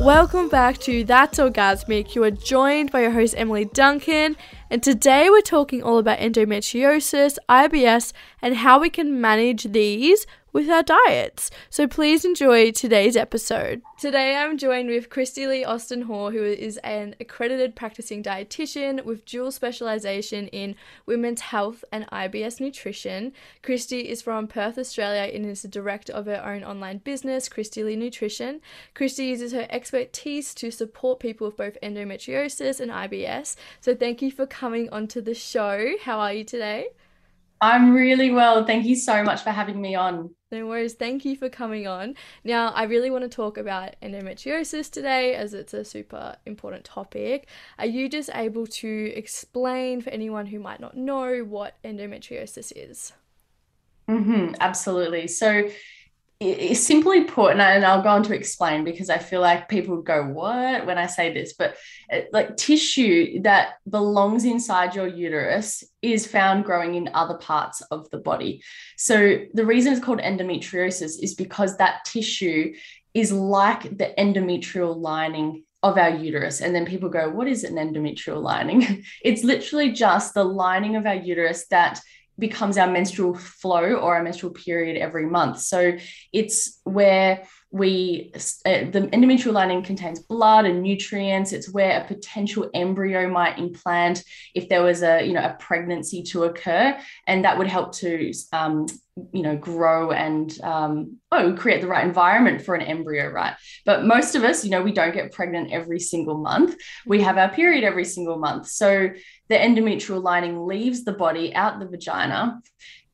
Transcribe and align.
Welcome 0.00 0.48
back 0.48 0.78
to 0.78 1.04
That's 1.04 1.38
Orgasmic. 1.38 2.16
You 2.16 2.24
are 2.24 2.32
joined 2.32 2.90
by 2.90 3.02
your 3.02 3.12
host 3.12 3.34
Emily 3.36 3.66
Duncan, 3.66 4.36
and 4.68 4.82
today 4.82 5.30
we're 5.30 5.42
talking 5.42 5.80
all 5.80 5.98
about 5.98 6.18
endometriosis, 6.18 7.38
IBS, 7.48 8.12
and 8.42 8.56
how 8.56 8.80
we 8.80 8.90
can 8.90 9.20
manage 9.20 9.64
these 9.64 10.26
with 10.54 10.70
our 10.70 10.84
diets. 10.84 11.50
So 11.68 11.88
please 11.88 12.24
enjoy 12.24 12.70
today's 12.70 13.16
episode. 13.16 13.82
Today 13.98 14.36
I'm 14.36 14.56
joined 14.56 14.88
with 14.88 15.10
Christy 15.10 15.48
Lee 15.48 15.64
Austin 15.64 16.02
Hall, 16.02 16.30
who 16.30 16.44
is 16.44 16.76
an 16.78 17.16
accredited 17.18 17.74
practicing 17.74 18.22
dietitian 18.22 19.04
with 19.04 19.26
dual 19.26 19.50
specialization 19.50 20.46
in 20.48 20.76
women's 21.06 21.40
health 21.40 21.84
and 21.90 22.06
IBS 22.12 22.60
nutrition. 22.60 23.32
Christy 23.62 24.08
is 24.08 24.22
from 24.22 24.46
Perth, 24.46 24.78
Australia, 24.78 25.30
and 25.34 25.44
is 25.44 25.62
the 25.62 25.68
director 25.68 26.12
of 26.12 26.26
her 26.26 26.42
own 26.44 26.62
online 26.62 26.98
business, 26.98 27.48
Christy 27.48 27.82
Lee 27.82 27.96
Nutrition. 27.96 28.60
Christy 28.94 29.24
uses 29.24 29.52
her 29.52 29.66
expertise 29.68 30.54
to 30.54 30.70
support 30.70 31.18
people 31.18 31.48
with 31.48 31.56
both 31.56 31.76
endometriosis 31.82 32.78
and 32.78 32.92
IBS. 32.92 33.56
So 33.80 33.96
thank 33.96 34.22
you 34.22 34.30
for 34.30 34.46
coming 34.46 34.88
onto 34.90 35.20
the 35.20 35.34
show. 35.34 35.94
How 36.04 36.20
are 36.20 36.32
you 36.32 36.44
today? 36.44 36.90
I'm 37.60 37.92
really 37.92 38.30
well. 38.30 38.64
Thank 38.66 38.84
you 38.84 38.96
so 38.96 39.22
much 39.22 39.42
for 39.42 39.50
having 39.50 39.80
me 39.80 39.94
on. 39.94 40.34
No 40.50 40.66
worries. 40.66 40.94
Thank 40.94 41.24
you 41.24 41.36
for 41.36 41.48
coming 41.48 41.86
on. 41.86 42.14
Now, 42.44 42.68
I 42.68 42.84
really 42.84 43.10
want 43.10 43.22
to 43.24 43.28
talk 43.28 43.58
about 43.58 43.96
endometriosis 44.02 44.90
today 44.90 45.34
as 45.34 45.52
it's 45.52 45.74
a 45.74 45.84
super 45.84 46.36
important 46.46 46.84
topic. 46.84 47.48
Are 47.78 47.86
you 47.86 48.08
just 48.08 48.30
able 48.32 48.66
to 48.66 49.12
explain 49.16 50.00
for 50.00 50.10
anyone 50.10 50.46
who 50.46 50.60
might 50.60 50.80
not 50.80 50.96
know 50.96 51.40
what 51.40 51.76
endometriosis 51.82 52.72
is? 52.76 53.12
Mm-hmm, 54.08 54.54
absolutely. 54.60 55.26
So, 55.28 55.68
simply 56.74 57.24
put, 57.24 57.52
and, 57.52 57.62
I, 57.62 57.96
will 57.96 58.02
go 58.02 58.10
on 58.10 58.22
to 58.24 58.34
explain 58.34 58.84
because 58.84 59.10
I 59.10 59.18
feel 59.18 59.40
like 59.40 59.68
people 59.68 60.02
go, 60.02 60.24
What 60.24 60.86
when 60.86 60.98
I 60.98 61.06
say 61.06 61.32
this? 61.32 61.54
But 61.54 61.76
uh, 62.12 62.20
like 62.32 62.56
tissue 62.56 63.40
that 63.42 63.74
belongs 63.88 64.44
inside 64.44 64.94
your 64.94 65.06
uterus 65.06 65.84
is 66.02 66.26
found 66.26 66.64
growing 66.64 66.94
in 66.94 67.10
other 67.14 67.38
parts 67.38 67.80
of 67.90 68.10
the 68.10 68.18
body. 68.18 68.62
So 68.96 69.40
the 69.52 69.66
reason 69.66 69.92
it's 69.92 70.04
called 70.04 70.20
endometriosis 70.20 71.22
is 71.22 71.34
because 71.34 71.76
that 71.76 72.04
tissue 72.04 72.74
is 73.14 73.32
like 73.32 73.82
the 73.96 74.12
endometrial 74.18 74.96
lining 74.96 75.64
of 75.84 75.98
our 75.98 76.10
uterus. 76.10 76.62
And 76.62 76.74
then 76.74 76.86
people 76.86 77.10
go, 77.10 77.28
What 77.28 77.46
is 77.46 77.62
an 77.62 77.76
endometrial 77.76 78.42
lining? 78.42 79.04
it's 79.22 79.44
literally 79.44 79.92
just 79.92 80.34
the 80.34 80.44
lining 80.44 80.96
of 80.96 81.06
our 81.06 81.14
uterus 81.14 81.66
that 81.68 82.00
becomes 82.38 82.78
our 82.78 82.90
menstrual 82.90 83.34
flow 83.34 83.94
or 83.94 84.16
our 84.16 84.22
menstrual 84.22 84.52
period 84.52 84.96
every 84.96 85.26
month. 85.26 85.60
So 85.60 85.96
it's 86.32 86.80
where 86.84 87.46
we 87.74 88.30
uh, 88.34 88.84
the 88.92 89.08
endometrial 89.12 89.52
lining 89.52 89.82
contains 89.82 90.20
blood 90.20 90.64
and 90.64 90.80
nutrients. 90.80 91.52
It's 91.52 91.68
where 91.68 92.00
a 92.00 92.04
potential 92.06 92.70
embryo 92.72 93.28
might 93.28 93.58
implant 93.58 94.22
if 94.54 94.68
there 94.68 94.84
was 94.84 95.02
a 95.02 95.26
you 95.26 95.32
know 95.32 95.44
a 95.44 95.56
pregnancy 95.58 96.22
to 96.22 96.44
occur. 96.44 96.96
And 97.26 97.44
that 97.44 97.58
would 97.58 97.66
help 97.66 97.92
to 97.96 98.32
um, 98.52 98.86
you 99.32 99.42
know 99.42 99.56
grow 99.56 100.12
and 100.12 100.56
um, 100.62 101.16
oh 101.32 101.54
create 101.54 101.80
the 101.80 101.88
right 101.88 102.06
environment 102.06 102.62
for 102.62 102.76
an 102.76 102.82
embryo 102.82 103.28
right? 103.28 103.54
But 103.84 104.04
most 104.04 104.36
of 104.36 104.44
us 104.44 104.64
you 104.64 104.70
know 104.70 104.82
we 104.82 104.92
don't 104.92 105.12
get 105.12 105.32
pregnant 105.32 105.72
every 105.72 105.98
single 105.98 106.38
month. 106.38 106.76
We 107.06 107.22
have 107.22 107.38
our 107.38 107.50
period 107.50 107.82
every 107.82 108.04
single 108.04 108.38
month. 108.38 108.68
So 108.68 109.08
the 109.48 109.56
endometrial 109.56 110.22
lining 110.22 110.64
leaves 110.64 111.02
the 111.02 111.12
body 111.12 111.52
out 111.52 111.80
the 111.80 111.88
vagina 111.88 112.60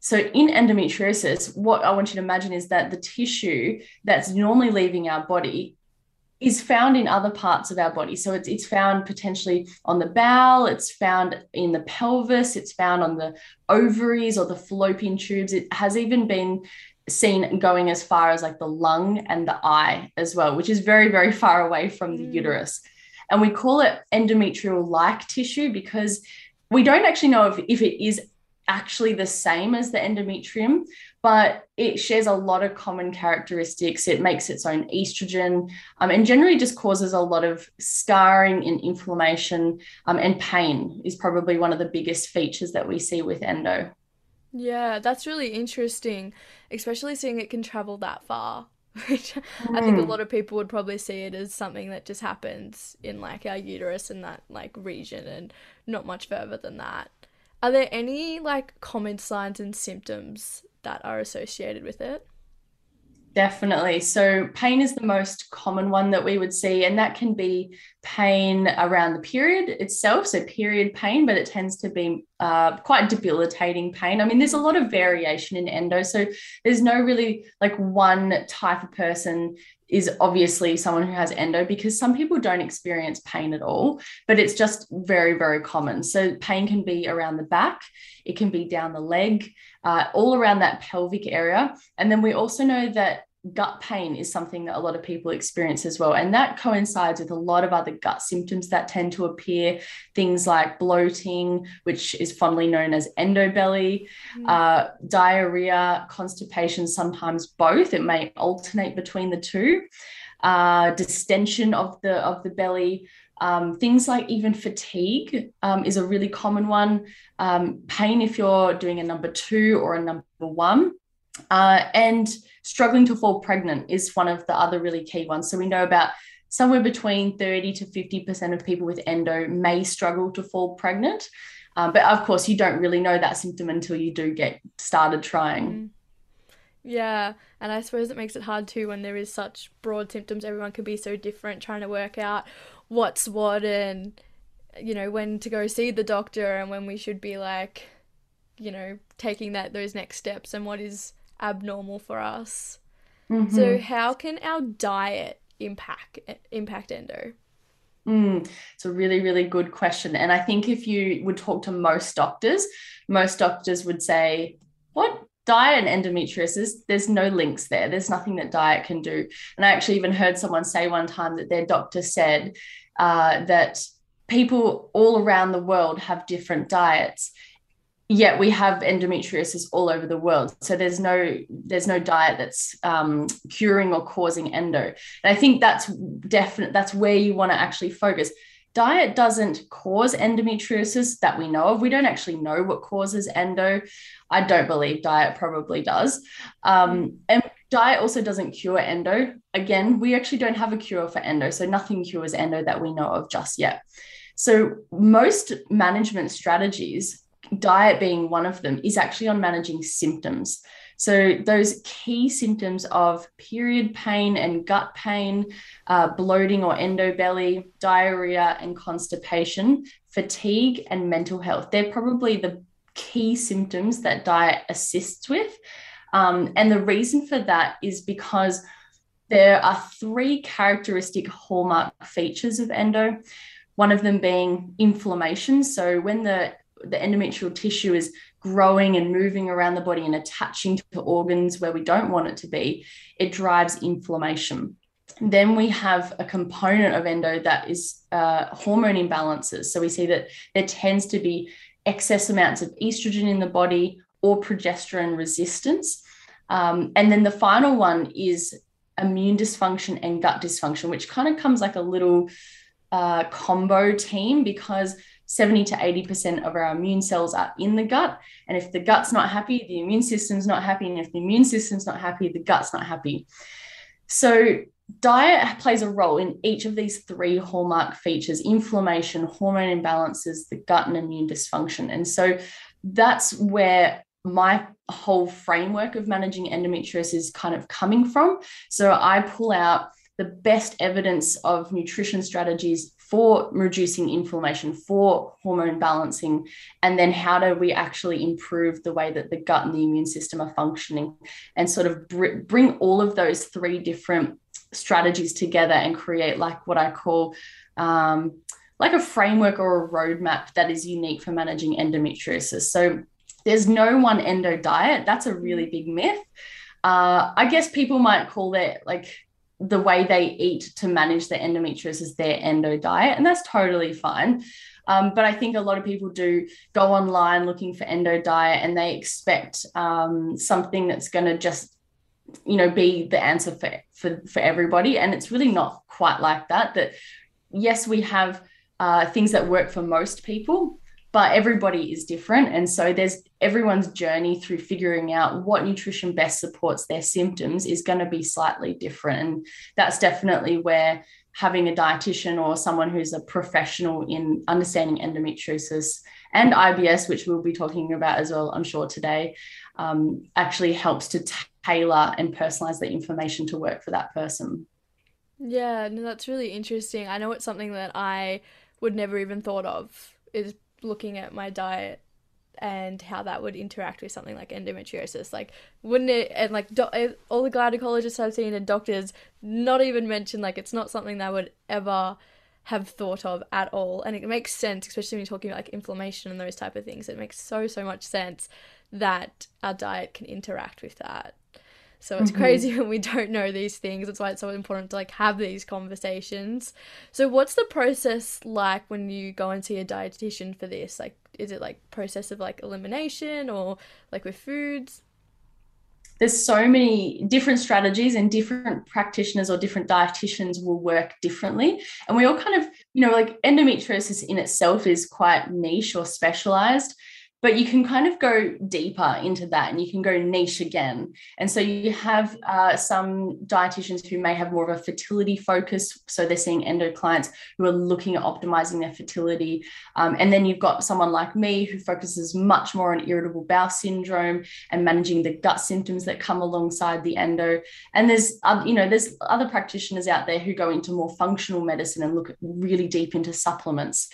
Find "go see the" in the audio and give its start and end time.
145.49-146.03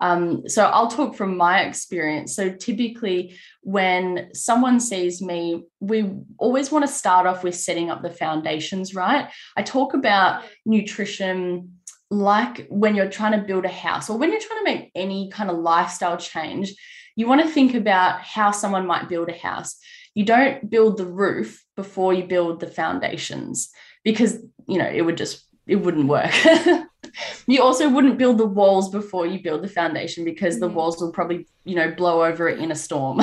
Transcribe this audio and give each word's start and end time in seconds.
Um, 0.00 0.48
so 0.48 0.66
I'll 0.66 0.88
talk 0.88 1.14
from 1.14 1.36
my 1.36 1.62
experience. 1.62 2.34
So 2.34 2.50
typically, 2.50 3.36
when 3.62 4.30
someone 4.34 4.80
sees 4.80 5.22
me, 5.22 5.64
we 5.80 6.10
always 6.38 6.70
want 6.70 6.86
to 6.86 6.92
start 6.92 7.26
off 7.26 7.44
with 7.44 7.54
setting 7.54 7.90
up 7.90 8.02
the 8.02 8.10
foundations, 8.10 8.94
right? 8.94 9.30
I 9.56 9.62
talk 9.62 9.94
about 9.94 10.44
nutrition 10.66 11.78
like 12.10 12.66
when 12.68 12.94
you're 12.94 13.10
trying 13.10 13.32
to 13.32 13.46
build 13.46 13.64
a 13.64 13.68
house 13.68 14.08
or 14.10 14.18
when 14.18 14.30
you're 14.30 14.40
trying 14.40 14.64
to 14.64 14.72
make 14.72 14.90
any 14.94 15.30
kind 15.30 15.50
of 15.50 15.58
lifestyle 15.58 16.16
change, 16.16 16.74
you 17.16 17.26
want 17.26 17.42
to 17.42 17.48
think 17.48 17.74
about 17.74 18.20
how 18.20 18.50
someone 18.50 18.86
might 18.86 19.08
build 19.08 19.28
a 19.28 19.36
house. 19.36 19.76
You 20.14 20.24
don't 20.24 20.68
build 20.68 20.96
the 20.96 21.06
roof 21.06 21.64
before 21.76 22.14
you 22.14 22.24
build 22.24 22.60
the 22.60 22.66
foundations 22.66 23.70
because, 24.04 24.38
you 24.68 24.78
know, 24.78 24.88
it 24.88 25.02
would 25.02 25.16
just, 25.16 25.44
it 25.66 25.76
wouldn't 25.76 26.08
work. 26.08 26.32
you 27.46 27.62
also 27.62 27.88
wouldn't 27.88 28.18
build 28.18 28.38
the 28.38 28.46
walls 28.46 28.90
before 28.90 29.26
you 29.26 29.42
build 29.42 29.62
the 29.62 29.68
foundation 29.68 30.24
because 30.24 30.58
the 30.58 30.68
walls 30.68 31.00
will 31.00 31.12
probably, 31.12 31.46
you 31.64 31.74
know, 31.74 31.90
blow 31.90 32.24
over 32.24 32.48
in 32.48 32.70
a 32.70 32.74
storm. 32.74 33.20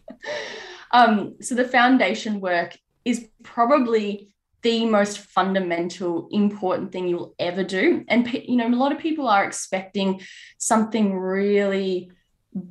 um, 0.92 1.36
so 1.40 1.54
the 1.54 1.68
foundation 1.68 2.40
work 2.40 2.76
is 3.04 3.28
probably 3.42 4.34
the 4.62 4.86
most 4.86 5.18
fundamental 5.18 6.26
important 6.30 6.90
thing 6.90 7.06
you'll 7.06 7.34
ever 7.38 7.62
do 7.62 8.02
and 8.08 8.32
you 8.32 8.56
know 8.56 8.66
a 8.66 8.70
lot 8.70 8.92
of 8.92 8.98
people 8.98 9.28
are 9.28 9.44
expecting 9.44 10.18
something 10.56 11.14
really 11.14 12.10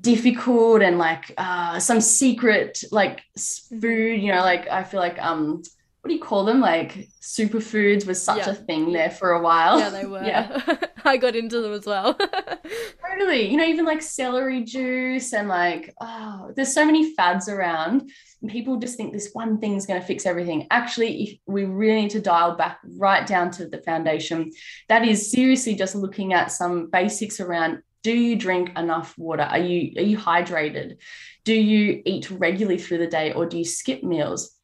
difficult 0.01 0.81
and 0.81 0.97
like 0.97 1.31
uh, 1.37 1.77
some 1.79 2.01
secret 2.01 2.83
like 2.91 3.21
mm-hmm. 3.37 3.79
food 3.79 4.19
you 4.19 4.31
know 4.31 4.41
like 4.41 4.67
i 4.69 4.83
feel 4.83 4.99
like 4.99 5.21
um 5.21 5.61
what 6.03 6.10
do 6.10 6.15
you 6.15 6.22
call 6.22 6.43
them? 6.43 6.60
Like 6.60 7.07
superfoods 7.22 8.05
was 8.05 8.22
such 8.22 8.39
yeah. 8.39 8.50
a 8.50 8.53
thing 8.53 8.91
there 8.91 9.10
for 9.10 9.31
a 9.31 9.41
while. 9.41 9.79
Yeah, 9.79 9.89
they 9.89 10.05
were. 10.05 10.22
yeah. 10.25 10.62
I 11.05 11.15
got 11.15 11.33
into 11.33 11.62
them 11.62 11.72
as 11.72 11.86
well. 11.86 12.13
totally. 13.10 13.50
You 13.50 13.55
know, 13.55 13.63
even 13.63 13.86
like 13.86 14.01
celery 14.01 14.65
juice 14.65 15.31
and 15.31 15.48
like, 15.48 15.93
oh, 16.01 16.51
there's 16.57 16.74
so 16.74 16.86
many 16.86 17.15
fads 17.15 17.48
around. 17.48 18.12
People 18.50 18.79
just 18.79 18.98
think 18.98 19.13
this 19.13 19.29
one 19.31 19.60
thing's 19.60 19.86
going 19.86 20.01
to 20.01 20.05
fix 20.05 20.25
everything. 20.25 20.67
Actually, 20.72 21.24
if 21.24 21.39
we 21.45 21.63
really 21.63 22.01
need 22.01 22.12
to 22.12 22.22
dial 22.22 22.57
back 22.57 22.79
right 22.98 23.25
down 23.25 23.50
to 23.51 23.69
the 23.69 23.81
foundation, 23.83 24.51
that 24.89 25.07
is 25.07 25.31
seriously 25.31 25.74
just 25.74 25.95
looking 25.95 26.33
at 26.33 26.51
some 26.51 26.89
basics 26.89 27.39
around 27.39 27.81
do 28.01 28.12
you 28.12 28.36
drink 28.36 28.77
enough 28.77 29.17
water? 29.17 29.43
Are 29.43 29.57
you 29.57 29.93
are 29.95 30.03
you 30.05 30.17
hydrated? 30.17 30.98
Do 31.45 31.53
you 31.53 32.01
eat 32.05 32.29
regularly 32.29 32.77
through 32.77 32.98
the 32.98 33.07
day 33.07 33.31
or 33.31 33.45
do 33.45 33.57
you 33.57 33.63
skip 33.63 34.03
meals? 34.03 34.60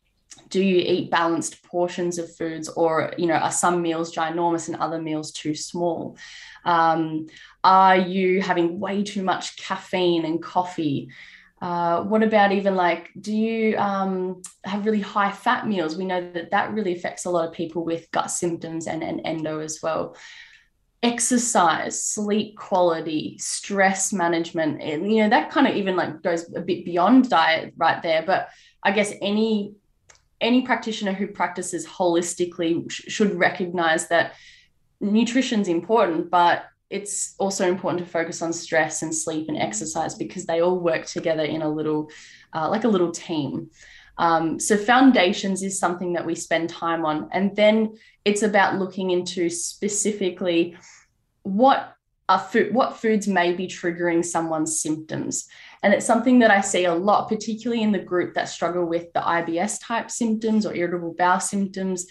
Do 0.50 0.64
you 0.64 0.78
eat 0.78 1.12
balanced 1.12 1.64
portions 1.64 2.18
of 2.18 2.36
foods 2.36 2.70
or 2.70 3.14
you 3.18 3.28
know 3.28 3.36
are 3.36 3.52
some 3.52 3.82
meals 3.82 4.14
ginormous 4.14 4.68
and 4.68 4.78
other 4.78 5.02
meals 5.02 5.32
too 5.32 5.56
small? 5.56 6.18
Um, 6.66 7.28
are 7.64 7.98
you 7.98 8.42
having 8.42 8.80
way 8.80 9.04
too 9.04 9.24
much 9.24 9.58
caffeine 9.58 10.26
and 10.26 10.42
coffee? 10.42 11.10
Uh, 11.62 12.04
what 12.04 12.24
about 12.24 12.54
even 12.54 12.76
like 12.76 13.10
do 13.20 13.36
you 13.36 13.78
um, 13.78 14.42
have 14.64 14.86
really 14.86 15.02
high 15.02 15.32
fat 15.32 15.68
meals? 15.68 15.98
We 15.98 16.06
know 16.06 16.32
that 16.32 16.52
that 16.52 16.74
really 16.74 16.96
affects 16.96 17.26
a 17.26 17.30
lot 17.30 17.48
of 17.48 17.54
people 17.54 17.84
with 17.84 18.10
gut 18.12 18.32
symptoms 18.32 18.88
and, 18.88 19.04
and 19.04 19.22
endo 19.26 19.60
as 19.60 19.80
well. 19.84 20.16
Exercise 21.04 22.04
sleep 22.04 22.58
quality 22.58 23.38
stress 23.40 24.12
management 24.12 24.82
and 24.82 25.12
you 25.12 25.24
know 25.24 25.30
that 25.30 25.50
kind 25.50 25.68
of 25.68 25.76
even 25.76 25.96
like 25.96 26.22
goes 26.22 26.54
a 26.54 26.62
bit 26.62 26.84
beyond 26.84 27.30
diet 27.30 27.74
right 27.78 28.04
there 28.04 28.22
but 28.22 28.50
i 28.84 28.92
guess 28.92 29.14
any 29.22 29.76
any 30.42 30.62
practitioner 30.62 31.14
who 31.14 31.28
practices 31.28 31.86
holistically 31.86 32.90
sh- 32.90 33.04
should 33.08 33.36
recognize 33.36 34.08
that 34.08 34.34
nutrition's 35.00 35.68
important, 35.68 36.30
but 36.30 36.66
it's 36.90 37.36
also 37.38 37.68
important 37.68 38.04
to 38.04 38.10
focus 38.10 38.42
on 38.42 38.52
stress 38.52 39.02
and 39.02 39.14
sleep 39.14 39.48
and 39.48 39.58
exercise 39.58 40.16
because 40.16 40.46
they 40.46 40.62
all 40.62 40.80
work 40.80 41.06
together 41.06 41.44
in 41.44 41.62
a 41.62 41.70
little, 41.70 42.10
uh, 42.54 42.68
like 42.70 42.84
a 42.84 42.88
little 42.88 43.12
team. 43.12 43.70
Um, 44.18 44.60
so 44.60 44.76
foundations 44.76 45.64
is 45.64 45.80
something 45.80 46.14
that 46.14 46.26
we 46.26 46.36
spend 46.36 46.70
time 46.70 47.06
on, 47.06 47.30
and 47.32 47.56
then 47.56 47.98
it's 48.26 48.44
about 48.44 48.78
looking 48.78 49.12
into 49.12 49.50
specifically 49.50 50.76
what 51.44 51.96
are 52.28 52.40
food, 52.40 52.74
what 52.74 52.98
foods 52.98 53.28
may 53.28 53.54
be 53.54 53.68
triggering 53.68 54.24
someone's 54.24 54.82
symptoms. 54.82 55.48
And 55.82 55.94
it's 55.94 56.06
something 56.06 56.40
that 56.40 56.52
I 56.52 56.62
see 56.62 56.86
a 56.86 56.94
lot, 56.94 57.30
particularly 57.30 57.84
in 57.84 57.92
the 57.92 58.00
group 58.00 58.34
that 58.34 58.50
struggle 58.50 58.86
with 58.86 59.12
the 59.14 59.22
IBS 59.22 59.80
type 59.82 60.12
symptoms 60.12 60.66
or 60.66 60.76
irritable 60.76 61.16
bowel 61.18 61.40
symptoms, 61.40 62.06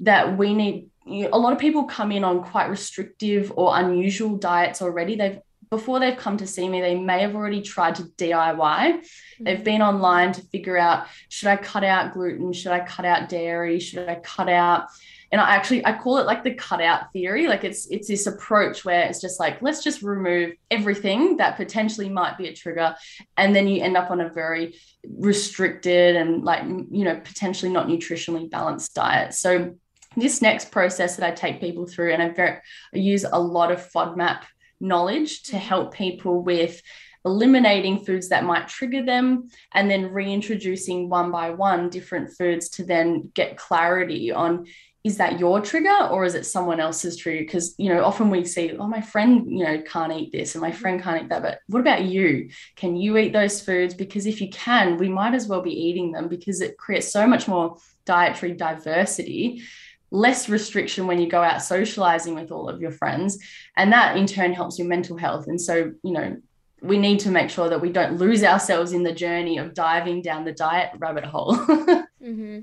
that 0.00 0.36
we 0.36 0.54
need. 0.54 0.88
You 1.06 1.24
know, 1.24 1.30
a 1.32 1.38
lot 1.38 1.52
of 1.52 1.58
people 1.58 1.84
come 1.84 2.12
in 2.12 2.24
on 2.24 2.42
quite 2.42 2.70
restrictive 2.70 3.52
or 3.56 3.78
unusual 3.78 4.36
diets 4.36 4.80
already. 4.80 5.16
They've 5.16 5.38
before 5.70 5.98
they've 5.98 6.16
come 6.16 6.36
to 6.36 6.46
see 6.46 6.68
me, 6.68 6.80
they 6.80 6.94
may 6.94 7.20
have 7.20 7.34
already 7.34 7.60
tried 7.60 7.96
to 7.96 8.02
DIY. 8.02 8.56
Mm-hmm. 8.56 9.44
They've 9.44 9.64
been 9.64 9.82
online 9.82 10.32
to 10.32 10.42
figure 10.42 10.76
out 10.76 11.06
should 11.28 11.48
I 11.48 11.56
cut 11.56 11.84
out 11.84 12.12
gluten? 12.12 12.52
Should 12.52 12.72
I 12.72 12.86
cut 12.86 13.04
out 13.04 13.28
dairy? 13.28 13.80
Should 13.80 14.08
I 14.08 14.16
cut 14.16 14.48
out 14.48 14.86
and 15.34 15.40
I 15.40 15.56
actually 15.56 15.84
I 15.84 15.98
call 15.98 16.18
it 16.18 16.26
like 16.26 16.44
the 16.44 16.54
cutout 16.54 17.12
theory. 17.12 17.48
Like 17.48 17.64
it's 17.64 17.86
it's 17.86 18.06
this 18.06 18.28
approach 18.28 18.84
where 18.84 19.02
it's 19.02 19.20
just 19.20 19.40
like 19.40 19.60
let's 19.62 19.82
just 19.82 20.00
remove 20.00 20.52
everything 20.70 21.38
that 21.38 21.56
potentially 21.56 22.08
might 22.08 22.38
be 22.38 22.46
a 22.46 22.54
trigger, 22.54 22.94
and 23.36 23.54
then 23.54 23.66
you 23.66 23.82
end 23.82 23.96
up 23.96 24.12
on 24.12 24.20
a 24.20 24.28
very 24.28 24.76
restricted 25.18 26.14
and 26.14 26.44
like 26.44 26.62
you 26.62 27.02
know 27.02 27.18
potentially 27.24 27.72
not 27.72 27.88
nutritionally 27.88 28.48
balanced 28.48 28.94
diet. 28.94 29.34
So 29.34 29.74
this 30.16 30.40
next 30.40 30.70
process 30.70 31.16
that 31.16 31.28
I 31.28 31.32
take 31.34 31.60
people 31.60 31.88
through, 31.88 32.12
and 32.12 32.22
I 32.22 32.28
very 32.28 32.58
I 32.94 32.98
use 32.98 33.24
a 33.24 33.40
lot 33.40 33.72
of 33.72 33.90
FODMAP 33.90 34.44
knowledge 34.78 35.42
to 35.50 35.58
help 35.58 35.94
people 35.94 36.44
with 36.44 36.80
eliminating 37.24 38.04
foods 38.04 38.28
that 38.28 38.44
might 38.44 38.68
trigger 38.68 39.02
them 39.02 39.48
and 39.72 39.90
then 39.90 40.12
reintroducing 40.12 41.08
one 41.08 41.32
by 41.32 41.50
one 41.50 41.90
different 41.90 42.30
foods 42.36 42.68
to 42.68 42.84
then 42.84 43.32
get 43.34 43.56
clarity 43.56 44.30
on 44.30 44.66
is 45.04 45.18
that 45.18 45.38
your 45.38 45.60
trigger 45.60 46.08
or 46.10 46.24
is 46.24 46.34
it 46.34 46.46
someone 46.46 46.80
else's 46.80 47.14
trigger? 47.18 47.44
Because, 47.44 47.74
you 47.76 47.92
know, 47.92 48.02
often 48.02 48.30
we 48.30 48.42
see, 48.42 48.74
oh, 48.78 48.88
my 48.88 49.02
friend, 49.02 49.46
you 49.50 49.62
know, 49.62 49.82
can't 49.82 50.12
eat 50.14 50.32
this 50.32 50.54
and 50.54 50.62
my 50.62 50.72
friend 50.72 51.00
can't 51.02 51.22
eat 51.22 51.28
that. 51.28 51.42
But 51.42 51.60
what 51.68 51.80
about 51.80 52.04
you? 52.04 52.48
Can 52.74 52.96
you 52.96 53.18
eat 53.18 53.34
those 53.34 53.60
foods? 53.60 53.92
Because 53.92 54.24
if 54.24 54.40
you 54.40 54.48
can, 54.48 54.96
we 54.96 55.10
might 55.10 55.34
as 55.34 55.46
well 55.46 55.60
be 55.60 55.78
eating 55.78 56.10
them 56.10 56.28
because 56.28 56.62
it 56.62 56.78
creates 56.78 57.12
so 57.12 57.26
much 57.26 57.46
more 57.46 57.76
dietary 58.06 58.52
diversity, 58.52 59.62
less 60.10 60.48
restriction 60.48 61.06
when 61.06 61.20
you 61.20 61.28
go 61.28 61.42
out 61.42 61.62
socializing 61.62 62.34
with 62.34 62.50
all 62.50 62.70
of 62.70 62.80
your 62.80 62.90
friends. 62.90 63.38
And 63.76 63.92
that 63.92 64.16
in 64.16 64.26
turn 64.26 64.54
helps 64.54 64.78
your 64.78 64.88
mental 64.88 65.18
health. 65.18 65.48
And 65.48 65.60
so, 65.60 65.92
you 66.02 66.12
know, 66.12 66.38
we 66.80 66.96
need 66.96 67.20
to 67.20 67.30
make 67.30 67.50
sure 67.50 67.68
that 67.68 67.80
we 67.80 67.92
don't 67.92 68.16
lose 68.16 68.42
ourselves 68.42 68.92
in 68.92 69.02
the 69.02 69.12
journey 69.12 69.58
of 69.58 69.74
diving 69.74 70.22
down 70.22 70.44
the 70.44 70.52
diet 70.52 70.92
rabbit 70.98 71.24
hole. 71.24 71.56
mm-hmm. 71.56 72.60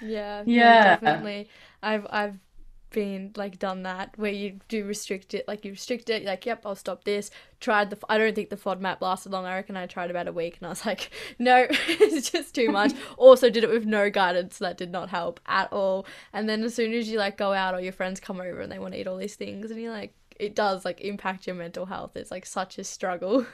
Yeah. 0.00 0.42
Yeah. 0.46 0.96
definitely. 0.96 1.48
I've 1.82 2.06
I've 2.10 2.38
been 2.90 3.32
like 3.36 3.58
done 3.58 3.84
that 3.84 4.12
where 4.16 4.32
you 4.32 4.58
do 4.68 4.84
restrict 4.84 5.32
it 5.34 5.46
like 5.46 5.64
you 5.64 5.70
restrict 5.70 6.10
it 6.10 6.24
like 6.24 6.44
yep 6.44 6.62
i'll 6.66 6.74
stop 6.74 7.04
this 7.04 7.30
tried 7.60 7.88
the 7.88 7.98
i 8.08 8.18
don't 8.18 8.34
think 8.34 8.50
the 8.50 8.56
fodmap 8.56 9.00
lasted 9.00 9.30
long 9.30 9.46
i 9.46 9.54
reckon 9.54 9.76
i 9.76 9.86
tried 9.86 10.10
about 10.10 10.26
a 10.26 10.32
week 10.32 10.56
and 10.58 10.66
i 10.66 10.70
was 10.70 10.84
like 10.84 11.10
no 11.38 11.66
it's 11.70 12.30
just 12.30 12.54
too 12.54 12.68
much 12.70 12.92
also 13.16 13.48
did 13.48 13.64
it 13.64 13.70
with 13.70 13.86
no 13.86 14.10
guidance 14.10 14.58
that 14.58 14.76
did 14.76 14.90
not 14.90 15.08
help 15.08 15.40
at 15.46 15.72
all 15.72 16.04
and 16.32 16.48
then 16.48 16.62
as 16.62 16.74
soon 16.74 16.92
as 16.92 17.08
you 17.08 17.18
like 17.18 17.36
go 17.36 17.52
out 17.52 17.74
or 17.74 17.80
your 17.80 17.92
friends 17.92 18.18
come 18.20 18.40
over 18.40 18.60
and 18.60 18.70
they 18.70 18.78
want 18.78 18.92
to 18.92 19.00
eat 19.00 19.06
all 19.06 19.16
these 19.16 19.36
things 19.36 19.70
and 19.70 19.80
you're 19.80 19.92
like 19.92 20.12
it 20.38 20.54
does 20.54 20.84
like 20.84 21.00
impact 21.00 21.46
your 21.46 21.56
mental 21.56 21.86
health 21.86 22.16
it's 22.16 22.30
like 22.30 22.46
such 22.46 22.78
a 22.78 22.84
struggle 22.84 23.46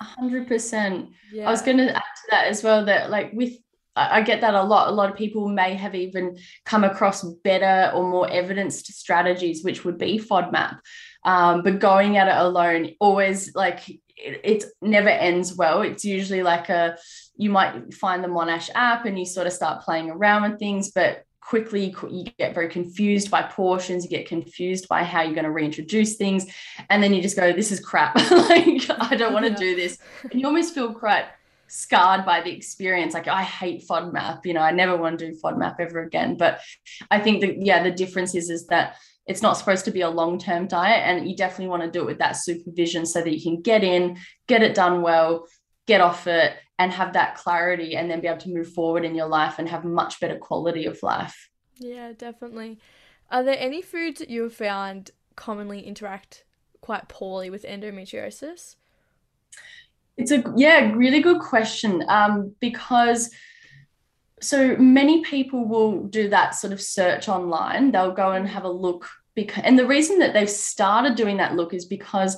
100% 0.00 1.08
yeah. 1.32 1.48
i 1.48 1.50
was 1.50 1.62
going 1.62 1.78
to 1.78 1.88
add 1.88 2.02
to 2.02 2.22
that 2.30 2.46
as 2.46 2.62
well 2.62 2.84
that 2.84 3.10
like 3.10 3.32
with 3.32 3.58
I 3.98 4.22
get 4.22 4.40
that 4.40 4.54
a 4.54 4.62
lot. 4.62 4.88
A 4.88 4.92
lot 4.92 5.10
of 5.10 5.16
people 5.16 5.48
may 5.48 5.74
have 5.74 5.94
even 5.94 6.38
come 6.64 6.84
across 6.84 7.22
better 7.22 7.92
or 7.94 8.08
more 8.08 8.30
evidenced 8.30 8.86
strategies, 8.92 9.64
which 9.64 9.84
would 9.84 9.98
be 9.98 10.18
FODMAP. 10.18 10.78
Um, 11.24 11.62
but 11.62 11.78
going 11.78 12.16
at 12.16 12.28
it 12.28 12.36
alone 12.36 12.90
always 13.00 13.54
like 13.54 13.88
it, 13.88 14.00
it, 14.16 14.64
never 14.80 15.08
ends 15.08 15.54
well. 15.54 15.82
It's 15.82 16.04
usually 16.04 16.42
like 16.42 16.68
a 16.68 16.96
you 17.36 17.50
might 17.50 17.94
find 17.94 18.22
the 18.22 18.28
Monash 18.28 18.70
app 18.74 19.04
and 19.04 19.18
you 19.18 19.24
sort 19.24 19.46
of 19.46 19.52
start 19.52 19.82
playing 19.82 20.10
around 20.10 20.50
with 20.50 20.58
things, 20.58 20.90
but 20.90 21.24
quickly 21.40 21.94
you 22.10 22.24
get 22.38 22.52
very 22.52 22.68
confused 22.68 23.30
by 23.30 23.40
portions 23.42 24.04
you 24.04 24.10
get 24.10 24.28
confused 24.28 24.86
by 24.86 25.02
how 25.02 25.22
you're 25.22 25.32
going 25.32 25.44
to 25.44 25.50
reintroduce 25.50 26.16
things 26.16 26.44
and 26.90 27.02
then 27.02 27.14
you 27.14 27.22
just 27.22 27.36
go 27.36 27.54
this 27.54 27.72
is 27.72 27.80
crap 27.80 28.14
like 28.30 28.90
i 29.00 29.16
don't 29.16 29.32
want 29.32 29.46
to 29.46 29.52
yeah. 29.52 29.56
do 29.56 29.74
this 29.74 29.98
and 30.30 30.38
you 30.38 30.46
almost 30.46 30.74
feel 30.74 30.92
quite 30.92 31.24
scarred 31.68 32.24
by 32.24 32.40
the 32.40 32.52
experience. 32.52 33.14
Like 33.14 33.28
I 33.28 33.42
hate 33.42 33.86
FODMAP, 33.88 34.44
you 34.44 34.54
know, 34.54 34.60
I 34.60 34.72
never 34.72 34.96
want 34.96 35.18
to 35.18 35.30
do 35.30 35.38
FODMAP 35.38 35.76
ever 35.78 36.00
again. 36.02 36.36
But 36.36 36.60
I 37.10 37.20
think 37.20 37.40
that 37.42 37.64
yeah, 37.64 37.82
the 37.82 37.90
difference 37.90 38.34
is 38.34 38.50
is 38.50 38.66
that 38.66 38.96
it's 39.26 39.42
not 39.42 39.58
supposed 39.58 39.84
to 39.84 39.90
be 39.90 40.00
a 40.00 40.08
long-term 40.08 40.68
diet 40.68 41.02
and 41.04 41.28
you 41.28 41.36
definitely 41.36 41.68
want 41.68 41.82
to 41.82 41.90
do 41.90 42.00
it 42.02 42.06
with 42.06 42.18
that 42.18 42.36
supervision 42.36 43.04
so 43.04 43.20
that 43.20 43.32
you 43.32 43.42
can 43.42 43.60
get 43.60 43.84
in, 43.84 44.16
get 44.46 44.62
it 44.62 44.74
done 44.74 45.02
well, 45.02 45.46
get 45.86 46.00
off 46.00 46.26
it 46.26 46.54
and 46.78 46.92
have 46.92 47.12
that 47.12 47.34
clarity 47.34 47.94
and 47.94 48.10
then 48.10 48.20
be 48.20 48.28
able 48.28 48.40
to 48.40 48.54
move 48.54 48.72
forward 48.72 49.04
in 49.04 49.14
your 49.14 49.26
life 49.26 49.58
and 49.58 49.68
have 49.68 49.84
much 49.84 50.18
better 50.18 50.38
quality 50.38 50.86
of 50.86 50.98
life. 51.02 51.50
Yeah, 51.76 52.12
definitely. 52.16 52.78
Are 53.30 53.42
there 53.42 53.58
any 53.58 53.82
foods 53.82 54.18
that 54.20 54.30
you 54.30 54.44
have 54.44 54.54
found 54.54 55.10
commonly 55.36 55.82
interact 55.82 56.44
quite 56.80 57.08
poorly 57.08 57.50
with 57.50 57.64
endometriosis? 57.64 58.76
It's 60.18 60.32
a 60.32 60.42
yeah, 60.56 60.92
really 60.92 61.20
good 61.20 61.40
question. 61.40 62.04
Um, 62.08 62.54
because 62.60 63.30
so 64.40 64.76
many 64.76 65.22
people 65.22 65.66
will 65.66 66.04
do 66.04 66.28
that 66.28 66.54
sort 66.54 66.72
of 66.72 66.80
search 66.80 67.28
online. 67.28 67.92
They'll 67.92 68.12
go 68.12 68.32
and 68.32 68.46
have 68.46 68.64
a 68.64 68.70
look 68.70 69.08
because 69.34 69.62
and 69.64 69.78
the 69.78 69.86
reason 69.86 70.18
that 70.18 70.34
they've 70.34 70.50
started 70.50 71.14
doing 71.14 71.36
that 71.38 71.54
look 71.54 71.72
is 71.72 71.84
because 71.84 72.36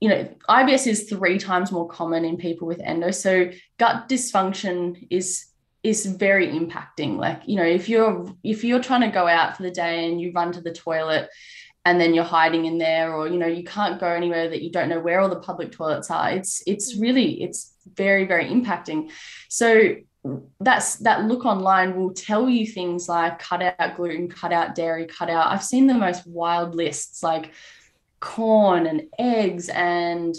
you 0.00 0.08
know 0.08 0.28
IBS 0.48 0.86
is 0.86 1.08
three 1.08 1.38
times 1.38 1.72
more 1.72 1.88
common 1.88 2.24
in 2.24 2.36
people 2.36 2.68
with 2.68 2.80
endo. 2.80 3.10
So 3.10 3.50
gut 3.78 4.08
dysfunction 4.08 5.06
is 5.10 5.46
is 5.82 6.06
very 6.06 6.48
impacting. 6.48 7.18
Like, 7.18 7.42
you 7.46 7.56
know, 7.56 7.64
if 7.64 7.88
you're 7.88 8.26
if 8.42 8.64
you're 8.64 8.82
trying 8.82 9.02
to 9.02 9.08
go 9.08 9.28
out 9.28 9.56
for 9.56 9.62
the 9.62 9.70
day 9.70 10.08
and 10.08 10.20
you 10.20 10.32
run 10.32 10.52
to 10.52 10.60
the 10.60 10.72
toilet 10.72 11.28
and 11.84 12.00
then 12.00 12.14
you're 12.14 12.24
hiding 12.24 12.64
in 12.64 12.78
there 12.78 13.14
or 13.14 13.28
you 13.28 13.38
know 13.38 13.46
you 13.46 13.64
can't 13.64 14.00
go 14.00 14.06
anywhere 14.06 14.48
that 14.48 14.62
you 14.62 14.70
don't 14.70 14.88
know 14.88 15.00
where 15.00 15.20
all 15.20 15.28
the 15.28 15.36
public 15.36 15.72
toilets 15.72 16.10
are. 16.10 16.30
It's 16.30 16.62
it's 16.66 16.96
really 16.96 17.42
it's 17.42 17.74
very 17.94 18.26
very 18.26 18.46
impacting. 18.46 19.10
So 19.48 19.96
that's 20.60 20.96
that 20.96 21.24
look 21.24 21.44
online 21.44 21.96
will 21.96 22.12
tell 22.12 22.48
you 22.48 22.66
things 22.66 23.08
like 23.08 23.38
cut 23.38 23.62
out 23.62 23.96
gluten 23.96 24.28
cut 24.28 24.52
out 24.52 24.74
dairy 24.74 25.04
cut 25.06 25.28
out 25.28 25.48
i've 25.48 25.62
seen 25.62 25.86
the 25.86 25.92
most 25.92 26.26
wild 26.26 26.74
lists 26.74 27.22
like 27.22 27.52
corn 28.20 28.86
and 28.86 29.02
eggs 29.18 29.68
and 29.68 30.34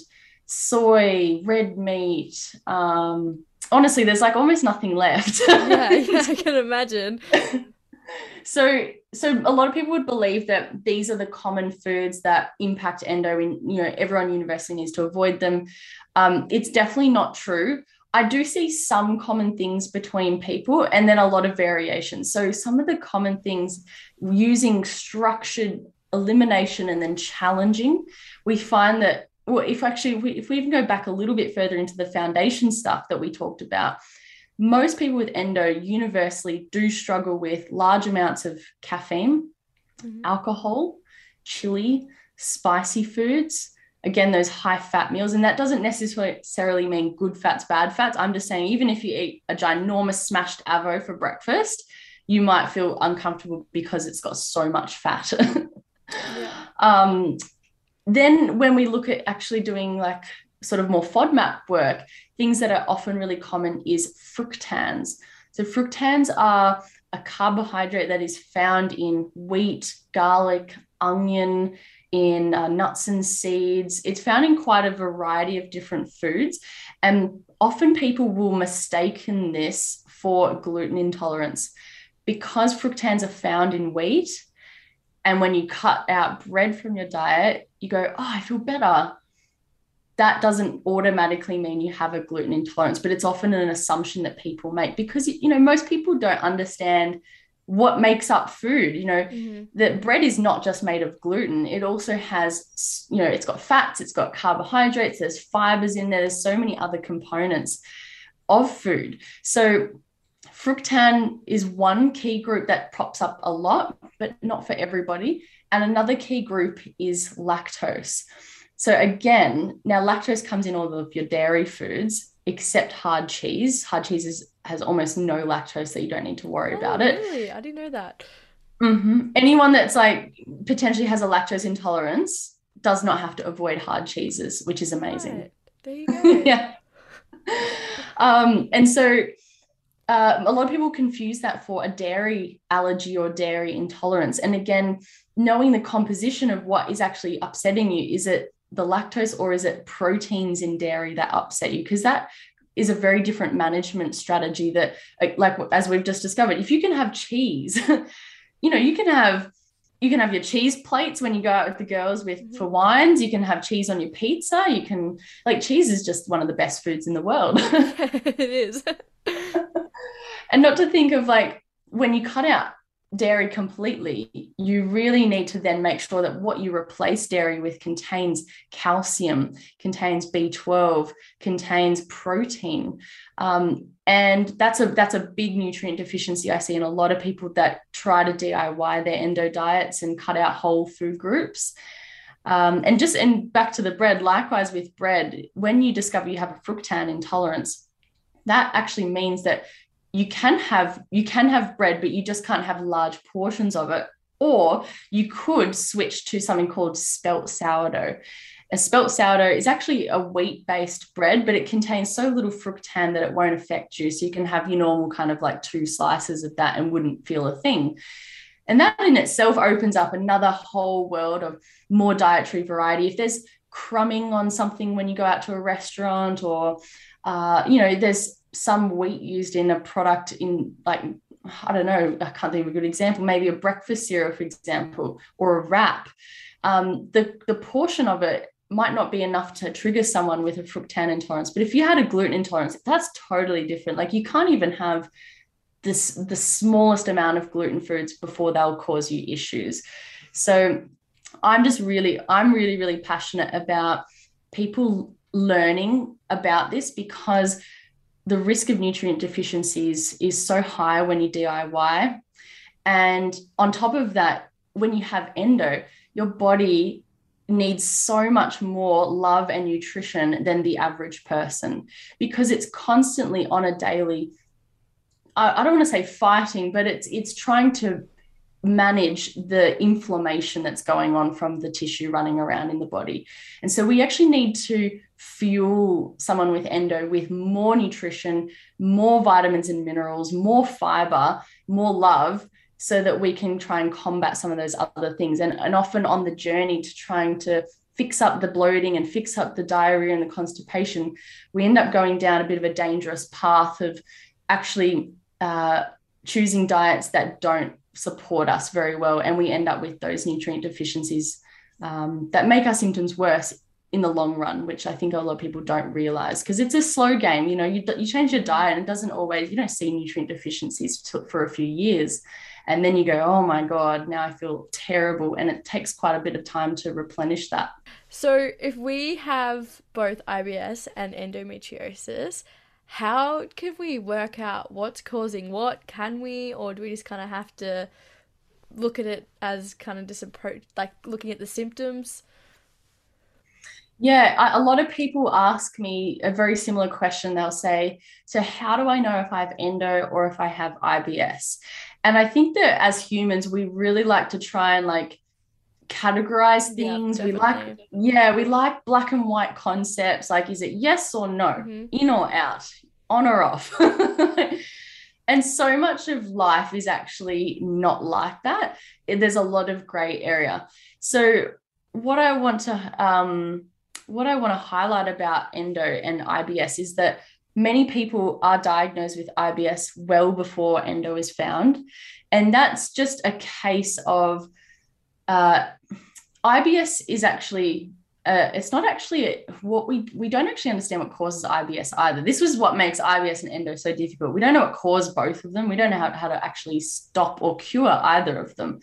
soy 0.47 1.39
red 1.45 1.77
meat 1.77 2.55
um 2.65 3.43
honestly 3.71 4.03
there's 4.03 4.21
like 4.21 4.35
almost 4.35 4.63
nothing 4.63 4.95
left. 4.95 5.39
Yeah, 5.47 5.89
yeah 5.91 6.23
i 6.27 6.35
can 6.35 6.55
imagine 6.55 7.19
so 8.43 8.89
so 9.13 9.41
a 9.45 9.51
lot 9.51 9.67
of 9.67 9.73
people 9.73 9.91
would 9.91 10.05
believe 10.05 10.47
that 10.47 10.83
these 10.83 11.09
are 11.09 11.17
the 11.17 11.25
common 11.25 11.71
foods 11.71 12.21
that 12.21 12.51
impact 12.59 13.03
endo 13.05 13.39
and 13.39 13.71
you 13.71 13.81
know 13.81 13.93
everyone 13.97 14.31
universally 14.31 14.75
needs 14.75 14.91
to 14.93 15.03
avoid 15.03 15.39
them. 15.39 15.65
Um, 16.15 16.47
it's 16.49 16.69
definitely 16.69 17.09
not 17.09 17.35
true. 17.35 17.83
I 18.13 18.23
do 18.23 18.45
see 18.45 18.71
some 18.71 19.19
common 19.19 19.57
things 19.57 19.89
between 19.89 20.39
people 20.39 20.87
and 20.89 21.07
then 21.09 21.17
a 21.17 21.27
lot 21.27 21.45
of 21.45 21.57
variations 21.57 22.31
so 22.31 22.49
some 22.51 22.79
of 22.79 22.87
the 22.87 22.95
common 22.95 23.41
things 23.41 23.83
using 24.21 24.85
structured 24.85 25.81
elimination 26.13 26.87
and 26.87 27.01
then 27.01 27.17
challenging 27.17 28.05
we 28.45 28.55
find 28.55 29.01
that 29.01 29.29
well 29.47 29.65
if 29.67 29.83
actually 29.83 30.15
we, 30.15 30.31
if 30.31 30.47
we 30.47 30.57
even 30.57 30.71
go 30.71 30.85
back 30.85 31.07
a 31.07 31.11
little 31.11 31.35
bit 31.35 31.53
further 31.53 31.75
into 31.75 31.97
the 31.97 32.05
foundation 32.05 32.71
stuff 32.71 33.05
that 33.09 33.19
we 33.19 33.29
talked 33.29 33.61
about 33.61 33.97
most 34.57 34.97
people 34.97 35.17
with 35.17 35.31
endo 35.35 35.65
universally 35.67 36.67
do 36.71 36.89
struggle 36.89 37.37
with 37.37 37.71
large 37.71 38.07
amounts 38.07 38.45
of 38.45 38.61
caffeine, 38.81 39.49
mm-hmm. 40.01 40.21
alcohol, 40.23 40.97
chili, 41.43 42.07
spicy 42.37 43.03
foods. 43.03 43.71
Again, 44.03 44.31
those 44.31 44.49
high 44.49 44.77
fat 44.77 45.11
meals. 45.11 45.33
And 45.33 45.43
that 45.43 45.57
doesn't 45.57 45.81
necessarily 45.81 46.87
mean 46.87 47.15
good 47.15 47.35
fats, 47.35 47.65
bad 47.65 47.95
fats. 47.95 48.17
I'm 48.17 48.33
just 48.33 48.47
saying, 48.47 48.67
even 48.67 48.89
if 48.89 49.03
you 49.03 49.17
eat 49.17 49.43
a 49.49 49.55
ginormous 49.55 50.23
smashed 50.25 50.63
avo 50.65 51.03
for 51.03 51.17
breakfast, 51.17 51.83
you 52.27 52.41
might 52.41 52.67
feel 52.67 52.97
uncomfortable 53.01 53.67
because 53.71 54.05
it's 54.05 54.21
got 54.21 54.37
so 54.37 54.69
much 54.69 54.97
fat. 54.97 55.33
yeah. 56.37 56.65
um, 56.79 57.37
then, 58.05 58.59
when 58.59 58.75
we 58.75 58.85
look 58.85 59.09
at 59.09 59.23
actually 59.27 59.61
doing 59.61 59.97
like 59.97 60.23
sort 60.63 60.79
of 60.79 60.89
more 60.89 61.03
FODMAP 61.03 61.69
work, 61.69 62.01
things 62.37 62.59
that 62.59 62.71
are 62.71 62.85
often 62.87 63.17
really 63.17 63.37
common 63.37 63.81
is 63.85 64.17
fructans. 64.35 65.15
So 65.51 65.63
fructans 65.63 66.29
are 66.35 66.83
a 67.13 67.19
carbohydrate 67.19 68.09
that 68.09 68.21
is 68.21 68.37
found 68.37 68.93
in 68.93 69.31
wheat, 69.35 69.95
garlic, 70.13 70.75
onion, 70.99 71.77
in 72.11 72.53
uh, 72.53 72.67
nuts 72.67 73.07
and 73.07 73.25
seeds. 73.25 74.01
It's 74.05 74.21
found 74.21 74.45
in 74.45 74.61
quite 74.61 74.85
a 74.85 74.91
variety 74.91 75.57
of 75.57 75.69
different 75.69 76.11
foods. 76.11 76.59
And 77.01 77.43
often 77.59 77.95
people 77.95 78.29
will 78.29 78.51
mistaken 78.51 79.51
this 79.51 80.03
for 80.07 80.59
gluten 80.59 80.97
intolerance 80.97 81.71
because 82.25 82.75
fructans 82.75 83.23
are 83.23 83.27
found 83.27 83.73
in 83.73 83.93
wheat. 83.93 84.29
And 85.23 85.41
when 85.41 85.55
you 85.55 85.67
cut 85.67 86.09
out 86.09 86.45
bread 86.45 86.79
from 86.79 86.95
your 86.95 87.07
diet, 87.07 87.69
you 87.79 87.89
go, 87.89 88.13
Oh, 88.17 88.31
I 88.35 88.39
feel 88.41 88.59
better 88.59 89.13
that 90.17 90.41
doesn't 90.41 90.81
automatically 90.85 91.57
mean 91.57 91.81
you 91.81 91.93
have 91.93 92.13
a 92.13 92.21
gluten 92.21 92.53
intolerance, 92.53 92.99
but 92.99 93.11
it's 93.11 93.25
often 93.25 93.53
an 93.53 93.69
assumption 93.69 94.23
that 94.23 94.37
people 94.37 94.71
make 94.71 94.95
because 94.95 95.27
you 95.27 95.49
know 95.49 95.59
most 95.59 95.87
people 95.87 96.17
don't 96.17 96.39
understand 96.39 97.21
what 97.65 97.99
makes 97.99 98.29
up 98.29 98.49
food. 98.49 98.95
You 98.95 99.05
know, 99.05 99.23
mm-hmm. 99.23 99.63
that 99.77 100.01
bread 100.01 100.23
is 100.23 100.39
not 100.39 100.63
just 100.63 100.83
made 100.83 101.01
of 101.01 101.19
gluten; 101.19 101.65
it 101.65 101.83
also 101.83 102.15
has 102.15 103.05
you 103.09 103.17
know 103.17 103.25
it's 103.25 103.45
got 103.45 103.59
fats, 103.59 103.99
it's 103.99 104.13
got 104.13 104.33
carbohydrates, 104.33 105.19
there's 105.19 105.39
fibers 105.39 105.95
in 105.95 106.09
there, 106.09 106.21
there's 106.21 106.41
so 106.41 106.57
many 106.57 106.77
other 106.77 106.97
components 106.97 107.81
of 108.47 108.71
food. 108.71 109.21
So 109.43 109.89
fructan 110.47 111.39
is 111.45 111.65
one 111.65 112.11
key 112.11 112.41
group 112.41 112.67
that 112.67 112.91
props 112.91 113.21
up 113.21 113.39
a 113.43 113.51
lot, 113.51 113.97
but 114.19 114.35
not 114.41 114.65
for 114.65 114.73
everybody. 114.73 115.43
And 115.71 115.83
another 115.83 116.15
key 116.15 116.43
group 116.43 116.79
is 116.97 117.33
lactose. 117.37 118.23
So 118.77 118.97
again, 118.97 119.79
now 119.85 120.01
lactose 120.01 120.45
comes 120.45 120.65
in 120.65 120.75
all 120.75 120.93
of 120.93 121.15
your 121.15 121.25
dairy 121.25 121.65
foods 121.65 122.31
except 122.45 122.91
hard 122.91 123.29
cheese. 123.29 123.83
Hard 123.83 124.03
cheese 124.03 124.25
is, 124.25 124.51
has 124.65 124.81
almost 124.81 125.17
no 125.17 125.45
lactose, 125.45 125.89
so 125.89 125.99
you 125.99 126.09
don't 126.09 126.23
need 126.23 126.37
to 126.39 126.47
worry 126.47 126.75
oh, 126.75 126.77
about 126.77 127.01
it. 127.01 127.19
Really, 127.21 127.51
I 127.51 127.61
didn't 127.61 127.75
know 127.75 127.89
that. 127.89 128.23
Mm-hmm. 128.81 129.29
Anyone 129.35 129.71
that's 129.71 129.95
like 129.95 130.35
potentially 130.65 131.07
has 131.07 131.21
a 131.21 131.27
lactose 131.27 131.65
intolerance 131.65 132.57
does 132.81 133.03
not 133.03 133.19
have 133.19 133.35
to 133.37 133.45
avoid 133.45 133.77
hard 133.77 134.05
cheeses, 134.05 134.63
which 134.65 134.81
is 134.81 134.91
amazing. 134.91 135.39
Right. 135.39 135.51
There 135.83 135.95
you 135.95 136.07
go. 136.07 136.43
yeah. 136.45 136.75
Um, 138.17 138.69
and 138.73 138.87
so 138.87 139.25
uh, 140.07 140.43
a 140.45 140.51
lot 140.51 140.65
of 140.65 140.71
people 140.71 140.89
confuse 140.89 141.39
that 141.41 141.65
for 141.65 141.83
a 141.83 141.89
dairy 141.89 142.59
allergy 142.69 143.17
or 143.17 143.29
dairy 143.29 143.75
intolerance. 143.75 144.39
And 144.39 144.55
again, 144.55 144.99
knowing 145.35 145.71
the 145.71 145.79
composition 145.79 146.49
of 146.49 146.65
what 146.65 146.91
is 146.91 147.01
actually 147.01 147.39
upsetting 147.41 147.91
you 147.91 148.13
is 148.13 148.27
it 148.27 148.53
the 148.71 148.85
lactose 148.85 149.39
or 149.39 149.53
is 149.53 149.65
it 149.65 149.85
proteins 149.85 150.61
in 150.61 150.77
dairy 150.77 151.15
that 151.15 151.33
upset 151.33 151.73
you? 151.73 151.83
Because 151.83 152.03
that 152.03 152.29
is 152.75 152.89
a 152.89 152.95
very 152.95 153.21
different 153.21 153.53
management 153.53 154.15
strategy 154.15 154.71
that 154.71 154.95
like 155.37 155.57
as 155.71 155.87
we've 155.87 156.03
just 156.03 156.21
discovered 156.21 156.57
if 156.57 156.69
you 156.69 156.81
can 156.81 156.91
have 156.91 157.13
cheese 157.13 157.79
you 158.61 158.69
know 158.69 158.77
you 158.77 158.95
can 158.95 159.07
have 159.07 159.49
you 160.01 160.09
can 160.09 160.19
have 160.19 160.33
your 160.33 160.43
cheese 160.43 160.81
plates 160.81 161.21
when 161.21 161.33
you 161.33 161.41
go 161.41 161.49
out 161.49 161.67
with 161.67 161.77
the 161.77 161.85
girls 161.85 162.25
with 162.25 162.39
mm-hmm. 162.39 162.57
for 162.57 162.67
wines 162.67 163.21
you 163.21 163.31
can 163.31 163.43
have 163.43 163.65
cheese 163.65 163.89
on 163.89 164.01
your 164.01 164.09
pizza 164.09 164.65
you 164.67 164.83
can 164.83 165.17
like 165.45 165.61
cheese 165.61 165.89
is 165.89 166.05
just 166.05 166.29
one 166.29 166.41
of 166.41 166.47
the 166.47 166.53
best 166.53 166.83
foods 166.83 167.07
in 167.07 167.13
the 167.13 167.21
world 167.21 167.57
it 167.61 168.39
is 168.39 168.83
and 170.51 170.61
not 170.61 170.77
to 170.77 170.89
think 170.89 171.11
of 171.11 171.27
like 171.27 171.63
when 171.87 172.13
you 172.13 172.23
cut 172.23 172.45
out 172.45 172.73
dairy 173.15 173.47
completely, 173.47 174.51
you 174.57 174.85
really 174.85 175.25
need 175.25 175.47
to 175.49 175.59
then 175.59 175.81
make 175.81 175.99
sure 175.99 176.21
that 176.21 176.41
what 176.41 176.59
you 176.59 176.75
replace 176.75 177.27
dairy 177.27 177.59
with 177.59 177.79
contains 177.79 178.45
calcium, 178.71 179.53
contains 179.79 180.31
B12, 180.31 181.11
contains 181.39 182.01
protein. 182.05 182.99
Um, 183.37 183.89
and 184.07 184.49
that's 184.49 184.79
a 184.79 184.87
that's 184.87 185.15
a 185.15 185.19
big 185.19 185.55
nutrient 185.55 185.97
deficiency 185.97 186.51
I 186.51 186.59
see 186.59 186.75
in 186.75 186.83
a 186.83 186.89
lot 186.89 187.11
of 187.11 187.21
people 187.21 187.53
that 187.53 187.81
try 187.91 188.23
to 188.23 188.33
DIY 188.33 189.03
their 189.03 189.17
endo 189.17 189.49
diets 189.49 190.03
and 190.03 190.17
cut 190.17 190.37
out 190.37 190.53
whole 190.53 190.87
food 190.87 191.17
groups. 191.17 191.73
Um, 192.45 192.83
and 192.85 192.99
just 192.99 193.15
and 193.15 193.51
back 193.51 193.73
to 193.73 193.81
the 193.81 193.91
bread, 193.91 194.21
likewise 194.21 194.71
with 194.71 194.95
bread, 194.95 195.47
when 195.53 195.81
you 195.81 195.93
discover 195.93 196.29
you 196.29 196.37
have 196.37 196.51
a 196.51 196.61
fructan 196.65 197.09
intolerance, 197.09 197.87
that 198.45 198.71
actually 198.73 199.09
means 199.09 199.43
that 199.43 199.65
you 200.15 200.27
can 200.27 200.57
have 200.59 201.03
you 201.11 201.25
can 201.25 201.49
have 201.49 201.77
bread 201.77 201.99
but 201.99 202.11
you 202.11 202.23
just 202.23 202.45
can't 202.45 202.63
have 202.63 202.79
large 202.79 203.21
portions 203.25 203.75
of 203.75 203.89
it. 203.89 204.07
Or 204.39 204.85
you 205.11 205.29
could 205.29 205.75
switch 205.75 206.25
to 206.25 206.39
something 206.39 206.67
called 206.67 206.97
spelt 206.97 207.49
sourdough. 207.49 208.19
A 208.71 208.77
spelt 208.77 209.11
sourdough 209.11 209.55
is 209.55 209.67
actually 209.67 210.07
a 210.07 210.19
wheat 210.19 210.65
based 210.65 211.13
bread 211.15 211.45
but 211.45 211.55
it 211.55 211.69
contains 211.69 212.15
so 212.15 212.29
little 212.29 212.51
fructan 212.51 213.13
that 213.13 213.23
it 213.23 213.33
won't 213.33 213.55
affect 213.55 213.99
you. 213.99 214.09
So 214.09 214.25
you 214.25 214.31
can 214.31 214.45
have 214.45 214.69
your 214.69 214.79
normal 214.79 215.09
kind 215.09 215.31
of 215.31 215.41
like 215.41 215.61
two 215.61 215.85
slices 215.85 216.45
of 216.45 216.55
that 216.55 216.77
and 216.77 216.91
wouldn't 216.93 217.27
feel 217.27 217.47
a 217.47 217.55
thing. 217.57 217.99
And 218.67 218.79
that 218.79 218.99
in 218.99 219.17
itself 219.17 219.57
opens 219.57 219.97
up 219.97 220.13
another 220.13 220.49
whole 220.49 221.09
world 221.09 221.43
of 221.43 221.61
more 221.89 222.13
dietary 222.13 222.63
variety. 222.63 223.07
If 223.07 223.17
there's 223.17 223.45
crumbing 223.69 224.31
on 224.31 224.49
something 224.49 224.95
when 224.95 225.09
you 225.09 225.15
go 225.15 225.25
out 225.25 225.41
to 225.41 225.53
a 225.53 225.59
restaurant 225.59 226.41
or 226.41 226.79
uh, 227.25 227.63
you 227.67 227.77
know 227.77 227.93
there's 227.95 228.39
some 228.55 228.91
wheat 228.91 229.21
used 229.21 229.55
in 229.55 229.71
a 229.71 229.79
product 229.79 230.31
in 230.33 230.75
like 230.85 231.03
I 231.63 231.73
don't 231.73 231.85
know, 231.85 232.17
I 232.21 232.29
can't 232.31 232.51
think 232.51 232.65
of 232.65 232.71
a 232.71 232.73
good 232.73 232.83
example, 232.85 233.23
maybe 233.23 233.47
a 233.49 233.53
breakfast 233.53 234.07
cereal, 234.07 234.35
for 234.35 234.43
example, 234.43 235.19
or 235.37 235.59
a 235.59 235.67
wrap. 235.67 236.09
Um, 236.63 237.09
the, 237.11 237.39
the 237.47 237.55
portion 237.55 238.07
of 238.07 238.23
it 238.23 238.47
might 238.69 238.95
not 238.95 239.11
be 239.11 239.21
enough 239.21 239.53
to 239.53 239.71
trigger 239.71 240.01
someone 240.01 240.41
with 240.41 240.57
a 240.57 240.63
fructan 240.63 241.11
intolerance. 241.11 241.51
But 241.51 241.61
if 241.61 241.75
you 241.75 241.85
had 241.85 241.99
a 241.99 242.03
gluten 242.03 242.33
intolerance, 242.33 242.77
that's 242.83 243.09
totally 243.29 243.67
different. 243.67 243.97
Like 243.97 244.13
you 244.13 244.23
can't 244.23 244.49
even 244.49 244.71
have 244.71 245.09
this 245.83 246.15
the 246.15 246.35
smallest 246.35 247.07
amount 247.07 247.37
of 247.37 247.51
gluten 247.51 247.79
foods 247.79 248.17
before 248.17 248.51
they'll 248.51 248.77
cause 248.77 249.11
you 249.11 249.23
issues. 249.31 249.83
So 250.31 250.83
I'm 251.43 251.63
just 251.63 251.79
really, 251.79 252.19
I'm 252.27 252.53
really, 252.53 252.77
really 252.77 252.97
passionate 252.97 253.53
about 253.53 254.05
people 254.51 255.15
learning 255.31 256.15
about 256.29 256.71
this 256.71 256.91
because 256.91 257.61
the 258.27 258.37
risk 258.37 258.69
of 258.69 258.79
nutrient 258.79 259.19
deficiencies 259.19 260.17
is 260.19 260.45
so 260.45 260.61
high 260.61 261.01
when 261.01 261.21
you 261.21 261.29
DIY. 261.29 262.19
And 262.85 263.39
on 263.57 263.71
top 263.71 263.93
of 263.93 264.13
that, 264.13 264.49
when 264.73 264.93
you 264.93 265.03
have 265.03 265.31
endo, 265.35 265.83
your 266.13 266.27
body 266.27 267.03
needs 267.47 267.83
so 267.83 268.29
much 268.29 268.61
more 268.61 269.05
love 269.05 269.49
and 269.49 269.65
nutrition 269.65 270.43
than 270.43 270.63
the 270.63 270.77
average 270.77 271.23
person 271.25 271.87
because 272.17 272.49
it's 272.49 272.69
constantly 272.71 273.45
on 273.47 273.65
a 273.65 273.77
daily 273.77 274.31
I, 275.37 275.63
don't 275.63 275.73
want 275.73 275.85
to 275.85 275.91
say 275.91 276.01
fighting 276.01 276.71
but 276.71 276.87
it's 276.87 277.07
it's 277.07 277.35
trying 277.35 277.71
to 277.73 278.07
manage 278.65 279.35
the 279.35 279.81
inflammation 279.81 280.63
that's 280.63 280.81
going 280.81 281.15
on 281.15 281.33
from 281.33 281.59
the 281.59 281.71
tissue 281.71 282.09
running 282.09 282.39
around 282.39 282.69
in 282.69 282.79
the 282.79 282.85
body. 282.85 283.27
And 283.61 283.71
so 283.71 283.85
we 283.85 284.01
actually 284.01 284.29
need 284.29 284.55
to 284.67 284.99
fuel 285.17 286.15
someone 286.17 286.51
with 286.51 286.65
endo 286.65 287.07
with 287.07 287.29
more 287.29 287.75
nutrition, 287.75 288.49
more 288.79 289.23
vitamins 289.23 289.69
and 289.69 289.85
minerals, 289.85 290.33
more 290.33 290.65
fiber, 290.65 291.41
more 291.67 291.93
love 291.93 292.47
so 292.77 293.01
that 293.01 293.19
we 293.19 293.33
can 293.33 293.57
try 293.57 293.79
and 293.79 293.91
combat 293.91 294.37
some 294.37 294.51
of 294.51 294.57
those 294.57 294.75
other 294.75 295.15
things. 295.15 295.39
And, 295.39 295.59
and 295.59 295.75
often 295.75 296.05
on 296.05 296.23
the 296.23 296.35
journey 296.35 296.81
to 296.81 296.95
trying 296.95 297.39
to 297.39 297.65
fix 297.95 298.21
up 298.21 298.41
the 298.41 298.47
bloating 298.49 298.97
and 298.97 299.07
fix 299.07 299.37
up 299.37 299.55
the 299.55 299.63
diarrhea 299.63 300.13
and 300.13 300.21
the 300.21 300.33
constipation, 300.33 301.15
we 301.53 301.63
end 301.63 301.77
up 301.77 301.93
going 301.93 302.17
down 302.17 302.41
a 302.41 302.47
bit 302.47 302.57
of 302.57 302.63
a 302.63 302.73
dangerous 302.73 303.29
path 303.31 303.79
of 303.79 304.01
actually 304.49 305.13
uh, 305.39 305.83
choosing 306.25 306.67
diets 306.67 307.09
that 307.09 307.39
don't 307.39 307.75
support 307.95 308.49
us 308.49 308.69
very 308.69 308.95
well. 308.95 309.19
And 309.19 309.37
we 309.37 309.51
end 309.51 309.67
up 309.67 309.81
with 309.81 309.99
those 309.99 310.25
nutrient 310.25 310.63
deficiencies 310.63 311.39
um, 311.81 312.29
that 312.31 312.47
make 312.47 312.65
our 312.65 312.73
symptoms 312.73 313.17
worse 313.17 313.53
in 313.91 314.01
the 314.01 314.09
long 314.09 314.35
run, 314.35 314.65
which 314.65 314.87
I 314.87 314.93
think 314.93 315.13
a 315.13 315.19
lot 315.19 315.33
of 315.33 315.39
people 315.39 315.61
don't 315.61 315.93
realize 315.93 316.43
because 316.43 316.59
it's 316.59 316.75
a 316.75 316.81
slow 316.81 317.17
game. 317.17 317.47
You 317.47 317.55
know, 317.55 317.65
you, 317.65 317.83
you 317.97 318.05
change 318.05 318.33
your 318.33 318.43
diet 318.43 318.77
and 318.77 318.81
it 318.81 318.87
doesn't 318.87 319.11
always, 319.11 319.49
you 319.49 319.55
don't 319.55 319.69
see 319.69 319.91
nutrient 319.91 320.29
deficiencies 320.29 321.01
to, 321.03 321.25
for 321.25 321.45
a 321.45 321.49
few 321.49 321.65
years. 321.65 322.21
And 322.67 322.83
then 322.83 322.97
you 322.97 323.05
go, 323.05 323.21
oh 323.21 323.41
my 323.41 323.63
God, 323.63 324.09
now 324.09 324.23
I 324.23 324.31
feel 324.33 324.67
terrible. 324.71 325.35
And 325.35 325.49
it 325.49 325.65
takes 325.65 325.93
quite 325.93 326.15
a 326.15 326.19
bit 326.19 326.35
of 326.35 326.43
time 326.43 326.75
to 326.77 326.93
replenish 326.93 327.49
that. 327.49 327.69
So, 328.09 328.49
if 328.59 328.75
we 328.75 329.15
have 329.17 329.81
both 329.93 330.21
IBS 330.27 330.87
and 330.95 331.13
endometriosis, 331.13 332.43
how 332.87 333.45
can 333.55 333.75
we 333.77 333.99
work 333.99 334.39
out 334.39 334.71
what's 334.71 335.01
causing 335.01 335.51
what? 335.51 335.87
Can 335.87 336.21
we, 336.21 336.53
or 336.53 336.73
do 336.73 336.81
we 336.81 336.89
just 336.89 337.05
kind 337.05 337.21
of 337.21 337.29
have 337.29 337.55
to 337.57 337.89
look 338.73 338.99
at 338.99 339.05
it 339.05 339.27
as 339.41 339.73
kind 339.73 339.99
of 339.99 340.07
just 340.07 340.23
approach, 340.23 340.63
like 340.77 340.93
looking 341.05 341.31
at 341.31 341.39
the 341.39 341.47
symptoms? 341.47 342.23
Yeah, 343.97 344.57
a 344.57 344.59
lot 344.59 344.79
of 344.79 344.89
people 344.89 345.33
ask 345.33 345.79
me 345.79 346.19
a 346.21 346.31
very 346.31 346.55
similar 346.57 346.89
question. 346.89 347.33
They'll 347.33 347.51
say, 347.51 347.99
So, 348.25 348.41
how 348.41 348.75
do 348.75 348.89
I 348.89 348.99
know 348.99 349.19
if 349.19 349.31
I 349.31 349.39
have 349.39 349.53
endo 349.57 350.09
or 350.11 350.27
if 350.27 350.39
I 350.39 350.47
have 350.47 350.73
IBS? 350.83 351.57
And 352.03 352.17
I 352.17 352.27
think 352.27 352.55
that 352.55 352.81
as 352.81 353.01
humans, 353.01 353.47
we 353.47 353.65
really 353.65 354.03
like 354.03 354.29
to 354.29 354.39
try 354.39 354.77
and 354.77 354.85
like 354.85 355.19
categorize 355.87 356.75
things. 356.75 357.19
Yeah, 357.19 357.25
we 357.25 357.31
like, 357.31 357.79
yeah, 357.91 358.35
we 358.35 358.45
like 358.45 358.85
black 358.85 359.11
and 359.11 359.27
white 359.27 359.55
concepts. 359.55 360.29
Like, 360.29 360.49
is 360.49 360.61
it 360.61 360.71
yes 360.73 361.13
or 361.13 361.27
no, 361.27 361.45
mm-hmm. 361.45 361.85
in 361.91 362.09
or 362.09 362.31
out, 362.31 362.69
on 363.09 363.27
or 363.27 363.43
off? 363.43 363.73
and 365.27 365.43
so 365.43 365.77
much 365.77 366.07
of 366.07 366.27
life 366.27 366.73
is 366.73 366.87
actually 366.87 367.59
not 367.61 368.03
like 368.03 368.41
that. 368.43 368.77
There's 369.07 369.35
a 369.35 369.41
lot 369.41 369.69
of 369.69 369.85
gray 369.85 370.21
area. 370.21 370.67
So, 370.99 371.51
what 371.91 372.19
I 372.19 372.37
want 372.37 372.61
to 372.61 372.95
um, 372.99 373.65
what 374.07 374.27
I 374.27 374.35
want 374.35 374.53
to 374.53 374.57
highlight 374.57 375.07
about 375.07 375.47
endo 375.53 375.81
and 375.81 376.21
IBS 376.21 376.79
is 376.79 376.95
that 376.95 377.21
many 377.55 377.85
people 377.85 378.39
are 378.43 378.61
diagnosed 378.61 379.17
with 379.17 379.29
IBS 379.37 379.91
well 379.97 380.31
before 380.31 380.83
endo 380.83 381.15
is 381.15 381.31
found. 381.31 381.79
And 382.31 382.53
that's 382.53 382.91
just 382.91 383.21
a 383.25 383.31
case 383.33 383.97
of 384.05 384.47
uh, 385.27 385.67
IBS 386.43 387.03
is 387.07 387.23
actually. 387.23 387.91
Uh, 388.25 388.49
it's 388.55 388.71
not 388.71 388.83
actually 388.83 389.27
a, 389.27 389.45
what 389.61 389.87
we 389.87 390.07
we 390.15 390.29
don't 390.29 390.47
actually 390.47 390.71
understand 390.71 390.99
what 390.99 391.11
causes 391.11 391.43
IBS 391.43 391.93
either. 391.95 392.23
This 392.23 392.41
was 392.41 392.57
what 392.57 392.75
makes 392.75 392.99
IBS 392.99 393.43
and 393.43 393.51
endo 393.51 393.75
so 393.75 393.95
difficult. 393.95 394.33
We 394.33 394.41
don't 394.41 394.55
know 394.55 394.61
what 394.61 394.73
caused 394.73 395.13
both 395.13 395.45
of 395.45 395.53
them. 395.53 395.69
We 395.69 395.75
don't 395.75 395.91
know 395.91 395.99
how, 395.99 396.09
how 396.09 396.29
to 396.29 396.43
actually 396.43 396.79
stop 396.79 397.43
or 397.43 397.55
cure 397.57 397.87
either 397.87 398.39
of 398.39 398.55
them. 398.55 398.79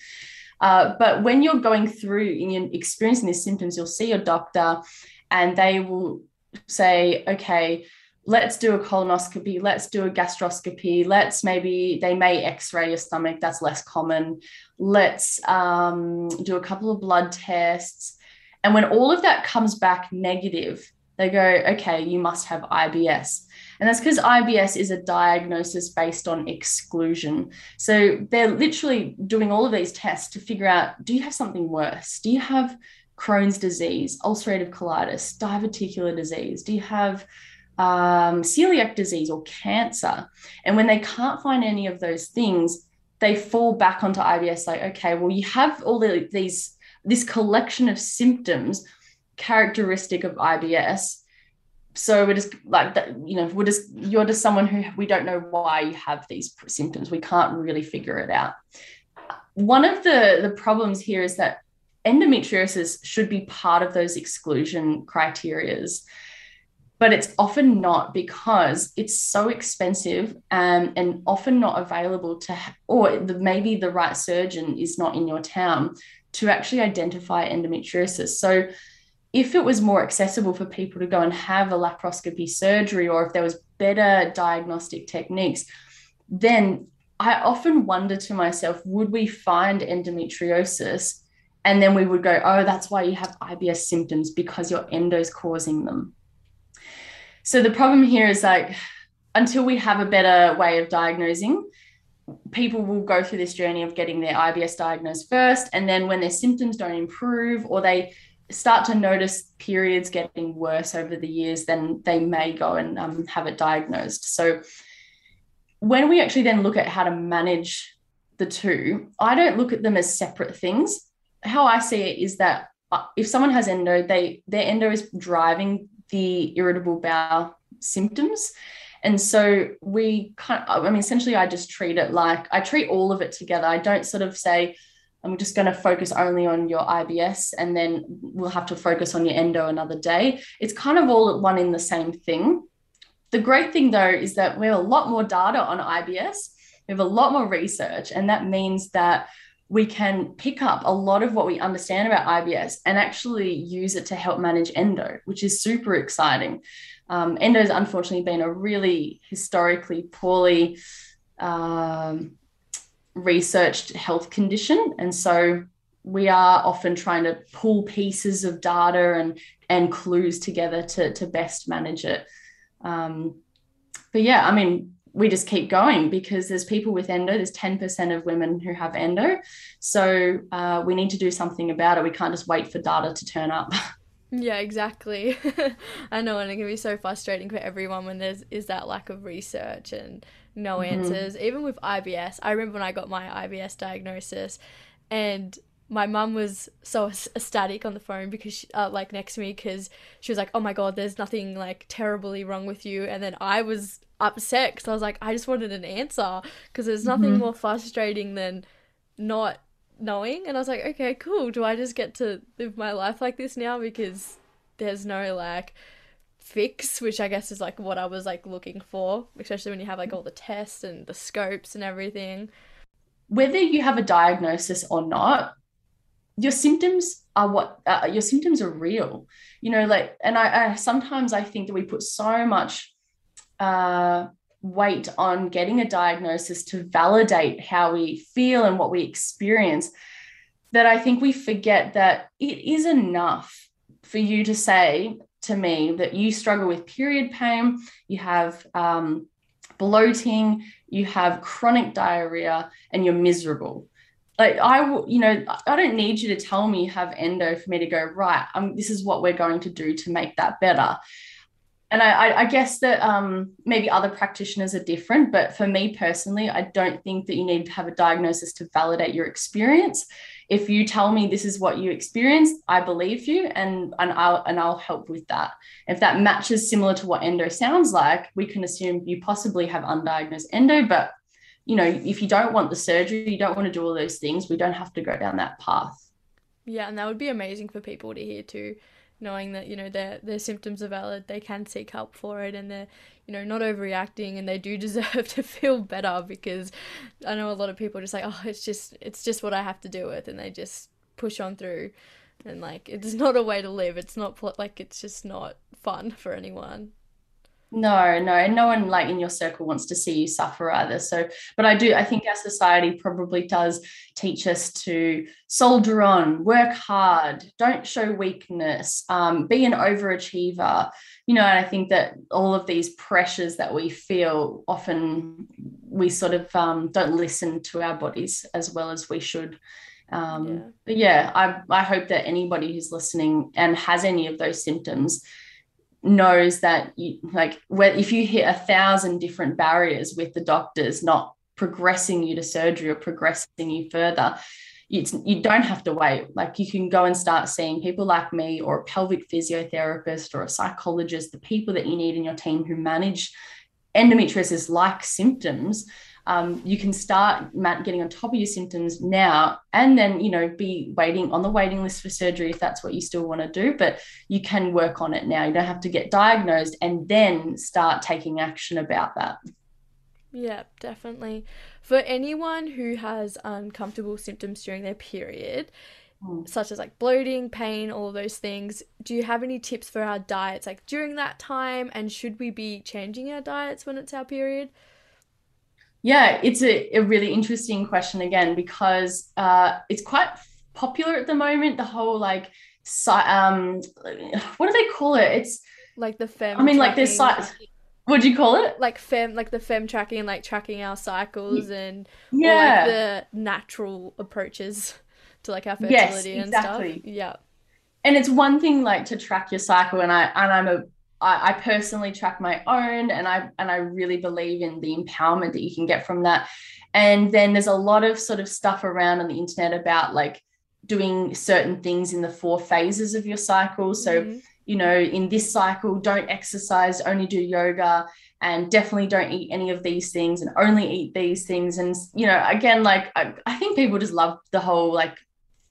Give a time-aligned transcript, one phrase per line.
[0.61, 4.81] Uh, but when you're going through and you're experiencing these symptoms, you'll see your doctor
[5.28, 6.22] and they will
[6.68, 7.87] say, okay,
[8.25, 12.97] let's do a colonoscopy, let's do a gastroscopy, let's maybe they may x ray your
[12.97, 14.41] stomach, that's less common.
[14.79, 18.17] Let's um, do a couple of blood tests.
[18.63, 23.47] And when all of that comes back negative, they go, okay, you must have IBS.
[23.81, 27.51] And that's because IBS is a diagnosis based on exclusion.
[27.77, 31.69] So they're literally doing all of these tests to figure out do you have something
[31.69, 32.21] worse?
[32.21, 32.77] Do you have
[33.17, 36.63] Crohn's disease, ulcerative colitis, diverticular disease?
[36.63, 37.27] Do you have
[37.79, 40.29] um, celiac disease or cancer?
[40.65, 42.87] And when they can't find any of those things,
[43.19, 47.89] they fall back onto IBS like, okay, well, you have all the, these, this collection
[47.89, 48.85] of symptoms
[49.37, 51.21] characteristic of IBS.
[51.95, 55.27] So we're just like that, you know, we're just, you're just someone who we don't
[55.27, 57.11] know why you have these symptoms.
[57.11, 58.55] We can't really figure it out.
[59.55, 61.59] One of the, the problems here is that
[62.05, 66.03] endometriosis should be part of those exclusion criterias
[67.03, 73.19] but it's often not because it's so expensive um, and often not available to or
[73.19, 75.97] the, maybe the right surgeon is not in your town
[76.31, 78.69] to actually identify endometriosis so
[79.33, 83.27] if it was more accessible for people to go and have a laparoscopy surgery or
[83.27, 85.65] if there was better diagnostic techniques
[86.29, 86.87] then
[87.19, 91.19] i often wonder to myself would we find endometriosis
[91.65, 95.33] and then we would go, oh, that's why you have IBS symptoms because your endo's
[95.33, 96.12] causing them.
[97.42, 98.74] So the problem here is like,
[99.35, 101.68] until we have a better way of diagnosing,
[102.50, 105.68] people will go through this journey of getting their IBS diagnosed first.
[105.72, 108.14] And then when their symptoms don't improve or they
[108.50, 113.26] start to notice periods getting worse over the years, then they may go and um,
[113.26, 114.35] have it diagnosed.
[114.35, 114.62] So
[115.81, 117.96] when we actually then look at how to manage
[118.37, 122.37] the two, I don't look at them as separate things how I see it is
[122.38, 128.53] that uh, if someone has endo, they their endo is driving the irritable bowel symptoms.
[129.03, 132.88] And so we kind of, I mean, essentially, I just treat it like I treat
[132.88, 133.66] all of it together.
[133.66, 134.77] I don't sort of say,
[135.25, 139.14] I'm just going to focus only on your IBS and then we'll have to focus
[139.14, 140.42] on your endo another day.
[140.61, 142.62] It's kind of all one in the same thing.
[143.31, 146.51] The great thing, though, is that we have a lot more data on IBS,
[146.87, 149.29] we have a lot more research, and that means that
[149.68, 153.96] we can pick up a lot of what we understand about IBS and actually use
[153.96, 156.62] it to help manage endo, which is super exciting.
[157.09, 160.79] Um, endo has unfortunately been a really historically poorly
[161.38, 162.33] um,
[163.14, 164.94] researched health condition.
[164.98, 165.64] And so
[166.05, 171.27] we are often trying to pull pieces of data and, and clues together to, to
[171.27, 172.27] best manage it.
[172.83, 173.40] Um,
[174.12, 178.16] but yeah, I mean, we just keep going because there's people with endo there's 10%
[178.16, 179.40] of women who have endo.
[179.79, 182.05] So uh, we need to do something about it.
[182.05, 183.72] We can't just wait for data to turn up.
[184.35, 185.37] Yeah exactly.
[186.11, 189.11] I know and it can be so frustrating for everyone when there's is that lack
[189.11, 191.01] of research and no mm-hmm.
[191.01, 191.37] answers.
[191.37, 194.59] Even with ibs i remember when i got my ibs diagnosis
[195.11, 195.59] and
[195.90, 199.53] my mum was so ecstatic on the phone because she, uh, like next to me
[199.53, 203.05] because she was like oh my god there's nothing like terribly wrong with you.
[203.05, 206.87] And then i was upset because i was like i just wanted an answer because
[206.87, 207.39] there's nothing mm-hmm.
[207.39, 208.65] more frustrating than
[209.19, 209.59] not
[210.03, 210.45] knowing.
[210.47, 211.51] And i was like okay cool.
[211.51, 213.79] Do i just get to live my life like this now?
[213.79, 214.39] Because
[214.79, 215.75] there's no like
[216.41, 219.87] fix which i guess is like what i was like looking for especially when you
[219.87, 222.51] have like all the tests and the scopes and everything.
[223.29, 225.55] Whether you have a diagnosis or not
[226.37, 229.27] your symptoms are what uh, your symptoms are real.
[229.61, 232.91] You know like and I, I, sometimes i think that we put so much
[233.62, 234.27] uh,
[234.61, 239.90] weight on getting a diagnosis to validate how we feel and what we experience
[240.72, 243.68] that i think we forget that it is enough
[244.03, 249.27] for you to say to me that you struggle with period pain you have um,
[249.79, 253.88] bloating you have chronic diarrhea and you're miserable
[254.38, 257.68] like I you know, I don't need you to tell me you have endo for
[257.68, 258.46] me to go right.
[258.55, 260.96] Um, this is what we're going to do to make that better.
[261.92, 266.48] And I, I guess that um, maybe other practitioners are different, but for me personally,
[266.48, 270.07] I don't think that you need to have a diagnosis to validate your experience.
[270.48, 274.42] If you tell me this is what you experienced, I believe you, and and I'll
[274.46, 275.50] and I'll help with that.
[275.87, 279.85] If that matches similar to what endo sounds like, we can assume you possibly have
[279.85, 281.11] undiagnosed endo, but
[281.66, 284.16] you know, if you don't want the surgery, you don't want to do all those
[284.16, 286.11] things, we don't have to go down that path.
[286.64, 288.76] Yeah, and that would be amazing for people to hear too,
[289.23, 292.55] knowing that, you know, their their symptoms are valid, they can seek help for it
[292.55, 292.89] and they're,
[293.27, 296.73] you know, not overreacting and they do deserve to feel better because
[297.27, 299.63] I know a lot of people just like, Oh, it's just it's just what I
[299.63, 301.91] have to deal with and they just push on through
[302.45, 303.97] and like it's not a way to live.
[303.97, 306.91] It's not like it's just not fun for anyone.
[307.75, 310.99] No, no, no one like in your circle wants to see you suffer either.
[310.99, 316.45] So, but I do, I think our society probably does teach us to soldier on,
[316.45, 320.91] work hard, don't show weakness, um, be an overachiever.
[321.27, 325.49] You know, and I think that all of these pressures that we feel often
[325.89, 329.59] we sort of um, don't listen to our bodies as well as we should.
[330.11, 330.61] Um, yeah.
[330.85, 335.25] But yeah, I, I hope that anybody who's listening and has any of those symptoms
[336.03, 341.03] knows that you like where if you hit a thousand different barriers with the doctors
[341.03, 344.37] not progressing you to surgery or progressing you further
[344.93, 346.27] it's, you don't have to wait.
[346.37, 350.43] Like you can go and start seeing people like me or a pelvic physiotherapist or
[350.43, 353.33] a psychologist the people that you need in your team who manage
[353.95, 355.87] endometriosis like symptoms
[356.27, 357.47] um, you can start
[357.85, 361.51] getting on top of your symptoms now and then you know be waiting on the
[361.51, 364.73] waiting list for surgery if that's what you still want to do but you can
[364.73, 365.45] work on it now.
[365.45, 369.39] You don't have to get diagnosed and then start taking action about that.
[370.33, 371.45] Yeah definitely.
[371.81, 375.73] For anyone who has uncomfortable symptoms during their period
[376.25, 376.49] mm.
[376.49, 380.03] such as like bloating pain all of those things do you have any tips for
[380.03, 384.15] our diets like during that time and should we be changing our diets when it's
[384.15, 384.69] our period
[386.03, 390.29] yeah, it's a, a really interesting question again because uh, it's quite
[390.75, 391.77] popular at the moment.
[391.77, 392.51] The whole like,
[393.07, 393.81] um,
[394.57, 395.31] what do they call it?
[395.33, 395.62] It's
[395.97, 396.59] like the fem.
[396.59, 397.55] I mean, like this site.
[398.07, 398.81] What do you call it?
[398.81, 404.15] Like fem, like the fem tracking, like tracking our cycles and yeah, like the natural
[404.19, 404.95] approaches
[405.45, 406.93] to like our fertility yes, exactly.
[406.93, 407.05] and stuff.
[407.05, 407.37] Yeah.
[408.05, 410.83] And it's one thing like to track your cycle, and I and I'm a
[411.23, 415.53] I, I personally track my own and I and I really believe in the empowerment
[415.53, 416.49] that you can get from that.
[416.95, 420.43] And then there's a lot of sort of stuff around on the internet about like
[420.85, 423.95] doing certain things in the four phases of your cycle.
[423.95, 424.39] So, mm-hmm.
[424.67, 428.07] you know, in this cycle, don't exercise, only do yoga,
[428.41, 431.79] and definitely don't eat any of these things and only eat these things.
[431.79, 435.17] And, you know, again, like I, I think people just love the whole like,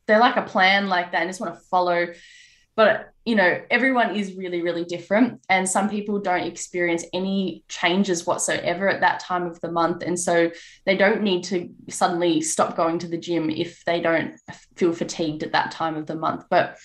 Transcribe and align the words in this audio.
they're 0.08 0.20
like 0.20 0.38
a 0.38 0.42
plan 0.44 0.88
like 0.88 1.12
that 1.12 1.22
and 1.22 1.30
just 1.30 1.42
want 1.42 1.54
to 1.54 1.62
follow. 1.70 2.08
But 2.82 3.14
you 3.26 3.36
know, 3.36 3.62
everyone 3.70 4.16
is 4.16 4.34
really, 4.34 4.64
really 4.64 4.84
different. 4.84 5.42
And 5.48 5.70
some 5.70 5.88
people 5.88 6.18
don't 6.18 6.48
experience 6.48 7.06
any 7.14 7.64
changes 7.68 8.26
whatsoever 8.26 8.90
at 8.90 9.02
that 9.02 9.20
time 9.20 9.46
of 9.46 9.62
the 9.62 9.72
month. 9.72 10.02
And 10.02 10.20
so 10.20 10.50
they 10.88 10.98
don't 10.98 11.22
need 11.22 11.44
to 11.44 11.70
suddenly 11.88 12.42
stop 12.42 12.76
going 12.76 12.98
to 12.98 13.08
the 13.08 13.20
gym 13.20 13.52
if 13.52 13.86
they 13.86 14.02
don't 14.02 14.34
feel 14.76 14.94
fatigued 14.94 15.44
at 15.44 15.52
that 15.52 15.70
time 15.70 15.96
of 15.96 16.08
the 16.08 16.16
month. 16.16 16.46
But 16.50 16.80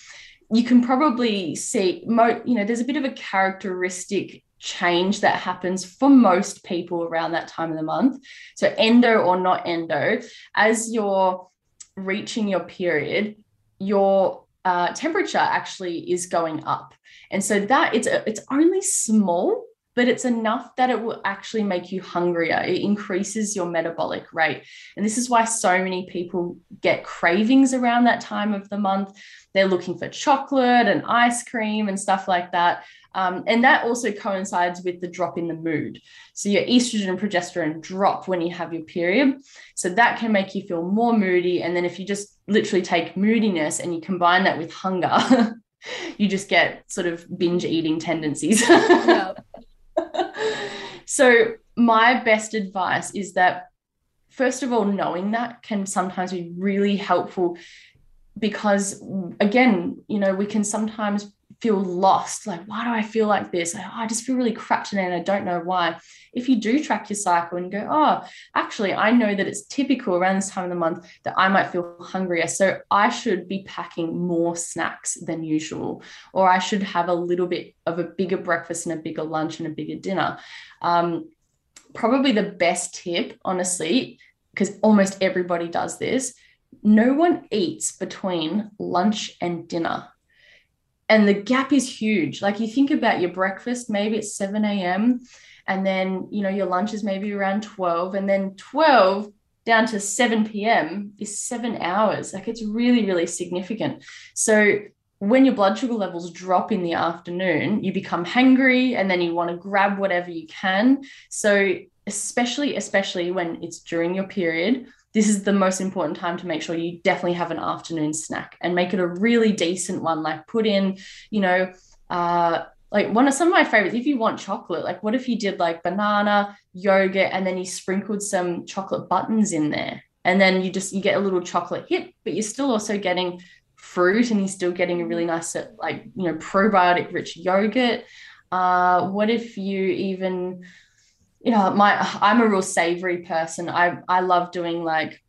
you 0.53 0.63
can 0.63 0.83
probably 0.83 1.55
see, 1.55 2.03
mo- 2.05 2.43
you 2.45 2.53
know, 2.53 2.65
there's 2.65 2.81
a 2.81 2.85
bit 2.85 2.97
of 2.97 3.03
a 3.03 3.13
characteristic 3.13 4.43
change 4.59 5.21
that 5.21 5.39
happens 5.39 5.83
for 5.83 6.07
most 6.07 6.63
people 6.63 7.05
around 7.05 7.31
that 7.31 7.47
time 7.47 7.71
of 7.71 7.77
the 7.77 7.83
month. 7.83 8.23
So, 8.55 8.71
endo 8.77 9.23
or 9.23 9.39
not 9.39 9.67
endo, 9.67 10.21
as 10.53 10.93
you're 10.93 11.49
reaching 11.95 12.47
your 12.47 12.65
period, 12.65 13.37
your 13.79 14.46
uh, 14.67 14.91
temperature 14.93 15.37
actually 15.37 16.11
is 16.11 16.25
going 16.25 16.61
up. 16.65 16.93
And 17.31 17.41
so 17.41 17.61
that 17.61 17.95
it's 17.95 18.07
it's 18.29 18.41
only 18.51 18.81
small, 18.81 19.63
but 19.95 20.09
it's 20.09 20.25
enough 20.25 20.75
that 20.75 20.89
it 20.89 21.01
will 21.01 21.21
actually 21.23 21.63
make 21.63 21.89
you 21.93 22.01
hungrier. 22.01 22.61
It 22.65 22.81
increases 22.81 23.55
your 23.55 23.67
metabolic 23.67 24.25
rate. 24.33 24.63
And 24.97 25.05
this 25.05 25.17
is 25.17 25.29
why 25.29 25.45
so 25.45 25.81
many 25.81 26.05
people 26.09 26.57
get 26.81 27.05
cravings 27.05 27.73
around 27.73 28.03
that 28.03 28.19
time 28.19 28.53
of 28.53 28.67
the 28.69 28.77
month. 28.77 29.09
They're 29.53 29.73
looking 29.73 29.97
for 29.97 30.09
chocolate 30.09 30.87
and 30.87 31.03
ice 31.07 31.43
cream 31.43 31.87
and 31.87 31.97
stuff 31.97 32.27
like 32.27 32.51
that. 32.51 32.83
Um, 33.15 33.45
and 33.47 33.63
that 33.63 33.85
also 33.85 34.11
coincides 34.11 34.81
with 34.83 34.99
the 34.99 35.07
drop 35.07 35.37
in 35.37 35.47
the 35.47 35.61
mood. 35.69 35.99
So 36.33 36.49
your 36.49 36.63
estrogen 36.63 37.07
and 37.07 37.19
progesterone 37.19 37.81
drop 37.81 38.27
when 38.27 38.41
you 38.41 38.53
have 38.53 38.73
your 38.73 38.83
period. 38.83 39.37
So 39.75 39.89
that 39.89 40.19
can 40.19 40.33
make 40.33 40.55
you 40.55 40.63
feel 40.63 40.83
more 40.83 41.17
moody. 41.17 41.63
And 41.63 41.73
then 41.73 41.85
if 41.85 41.99
you 41.99 42.05
just 42.05 42.36
literally 42.47 42.83
take 42.83 43.17
moodiness 43.17 43.79
and 43.79 43.93
you 43.93 44.01
combine 44.01 44.45
that 44.45 44.57
with 44.57 44.71
hunger, 44.71 45.55
you 46.17 46.27
just 46.27 46.49
get 46.49 46.89
sort 46.91 47.07
of 47.07 47.25
binge 47.37 47.65
eating 47.65 47.99
tendencies. 47.99 48.65
so 51.05 51.53
my 51.75 52.23
best 52.23 52.53
advice 52.53 53.11
is 53.11 53.33
that 53.33 53.67
first 54.29 54.63
of 54.63 54.73
all 54.73 54.85
knowing 54.85 55.31
that 55.31 55.61
can 55.61 55.85
sometimes 55.85 56.31
be 56.31 56.53
really 56.57 56.95
helpful 56.95 57.57
because 58.37 59.03
again 59.39 59.97
you 60.07 60.19
know 60.19 60.33
we 60.33 60.45
can 60.45 60.63
sometimes 60.63 61.33
feel 61.61 61.77
lost. 61.77 62.45
Like 62.45 62.65
why 62.65 62.83
do 62.83 62.91
i 62.91 63.01
feel 63.01 63.27
like 63.27 63.51
this? 63.51 63.75
Oh, 63.75 63.91
i 63.93 64.07
just 64.07 64.23
feel 64.23 64.35
really 64.35 64.51
crap 64.51 64.83
today 64.83 65.05
and 65.05 65.13
i 65.13 65.19
don't 65.19 65.45
know 65.45 65.59
why. 65.59 65.97
If 66.33 66.47
you 66.49 66.61
do 66.61 66.83
track 66.83 67.09
your 67.09 67.17
cycle 67.17 67.57
and 67.57 67.71
go 67.71 67.87
oh 67.89 68.23
actually 68.55 68.93
i 68.93 69.11
know 69.11 69.33
that 69.33 69.47
it's 69.47 69.65
typical 69.65 70.15
around 70.15 70.35
this 70.35 70.49
time 70.49 70.65
of 70.65 70.69
the 70.69 70.75
month 70.75 71.07
that 71.23 71.33
i 71.37 71.47
might 71.47 71.71
feel 71.71 71.97
hungrier 71.99 72.47
so 72.47 72.77
i 72.91 73.09
should 73.09 73.47
be 73.47 73.63
packing 73.63 74.17
more 74.17 74.55
snacks 74.55 75.15
than 75.15 75.43
usual 75.43 76.03
or 76.33 76.47
i 76.47 76.59
should 76.59 76.83
have 76.83 77.09
a 77.09 77.13
little 77.13 77.47
bit 77.47 77.73
of 77.85 77.97
a 77.99 78.03
bigger 78.03 78.37
breakfast 78.37 78.85
and 78.85 78.99
a 78.99 79.01
bigger 79.01 79.23
lunch 79.23 79.59
and 79.59 79.67
a 79.67 79.71
bigger 79.71 79.95
dinner. 79.95 80.37
Um, 80.81 81.29
probably 81.93 82.31
the 82.31 82.43
best 82.43 82.95
tip 82.95 83.39
honestly 83.43 84.19
because 84.53 84.77
almost 84.81 85.17
everybody 85.21 85.67
does 85.67 85.97
this 85.97 86.33
no 86.83 87.13
one 87.13 87.47
eats 87.51 87.93
between 87.93 88.69
lunch 88.77 89.35
and 89.41 89.67
dinner 89.67 90.07
and 91.09 91.27
the 91.27 91.33
gap 91.33 91.71
is 91.71 91.89
huge. 91.89 92.41
Like 92.41 92.59
you 92.59 92.67
think 92.67 92.91
about 92.91 93.21
your 93.21 93.31
breakfast, 93.31 93.89
maybe 93.89 94.17
it's 94.17 94.35
7 94.35 94.63
a.m. 94.63 95.21
And 95.65 95.85
then, 95.85 96.27
you 96.31 96.43
know, 96.43 96.49
your 96.49 96.65
lunch 96.65 96.93
is 96.93 97.03
maybe 97.03 97.31
around 97.33 97.63
12. 97.63 98.15
And 98.15 98.27
then 98.27 98.55
12 98.55 99.31
down 99.65 99.85
to 99.87 99.99
7 99.99 100.47
p.m. 100.47 101.13
is 101.17 101.39
seven 101.39 101.77
hours. 101.81 102.33
Like 102.33 102.47
it's 102.47 102.63
really, 102.63 103.05
really 103.05 103.25
significant. 103.25 104.03
So 104.33 104.79
when 105.19 105.45
your 105.45 105.55
blood 105.55 105.77
sugar 105.77 105.93
levels 105.93 106.31
drop 106.31 106.71
in 106.71 106.83
the 106.83 106.93
afternoon, 106.93 107.83
you 107.83 107.91
become 107.91 108.23
hungry 108.23 108.95
and 108.95 109.09
then 109.09 109.21
you 109.21 109.33
want 109.33 109.49
to 109.49 109.57
grab 109.57 109.97
whatever 109.97 110.29
you 110.29 110.47
can. 110.47 111.01
So 111.29 111.75
especially, 112.05 112.75
especially 112.75 113.31
when 113.31 113.63
it's 113.63 113.79
during 113.79 114.13
your 114.13 114.27
period, 114.27 114.87
this 115.17 115.29
is 115.29 115.41
the 115.41 115.51
most 115.51 115.81
important 115.81 116.15
time 116.15 116.37
to 116.37 116.45
make 116.45 116.61
sure 116.61 116.75
you 116.75 116.99
definitely 116.99 117.33
have 117.33 117.49
an 117.49 117.57
afternoon 117.57 118.13
snack 118.13 118.55
and 118.61 118.75
make 118.75 118.93
it 118.93 118.99
a 118.99 119.07
really 119.07 119.51
decent 119.51 120.03
one. 120.03 120.21
Like 120.21 120.45
put 120.45 120.67
in, 120.67 120.99
you 121.31 121.39
know, 121.39 121.73
uh, 122.11 122.65
like 122.91 123.11
one 123.11 123.27
of 123.27 123.33
some 123.33 123.47
of 123.47 123.51
my 123.51 123.63
favorites, 123.63 123.95
if 123.95 124.05
you 124.05 124.19
want 124.19 124.37
chocolate, 124.37 124.83
like 124.83 125.01
what 125.01 125.15
if 125.15 125.27
you 125.27 125.35
did 125.35 125.57
like 125.57 125.81
banana, 125.81 126.55
yogurt, 126.71 127.31
and 127.31 127.47
then 127.47 127.57
you 127.57 127.65
sprinkled 127.65 128.21
some 128.21 128.67
chocolate 128.67 129.09
buttons 129.09 129.53
in 129.53 129.71
there? 129.71 130.03
And 130.23 130.39
then 130.39 130.61
you 130.61 130.71
just 130.71 130.93
you 130.93 131.01
get 131.01 131.17
a 131.17 131.19
little 131.19 131.41
chocolate 131.41 131.87
hit, 131.89 132.13
but 132.23 132.35
you're 132.35 132.43
still 132.43 132.69
also 132.69 132.99
getting 132.99 133.41
fruit 133.75 134.29
and 134.29 134.39
you're 134.39 134.47
still 134.47 134.71
getting 134.71 135.01
a 135.01 135.07
really 135.07 135.25
nice 135.25 135.55
like 135.79 136.05
you 136.15 136.25
know 136.25 136.35
probiotic 136.35 137.11
rich 137.11 137.37
yogurt. 137.37 138.03
Uh, 138.51 139.09
what 139.09 139.31
if 139.31 139.57
you 139.57 139.83
even 139.83 140.63
you 141.41 141.51
know, 141.51 141.71
my 141.71 141.97
I'm 142.21 142.41
a 142.41 142.47
real 142.47 142.61
savory 142.61 143.19
person. 143.19 143.69
I 143.69 143.99
I 144.07 144.21
love 144.21 144.51
doing 144.51 144.83
like 144.83 145.21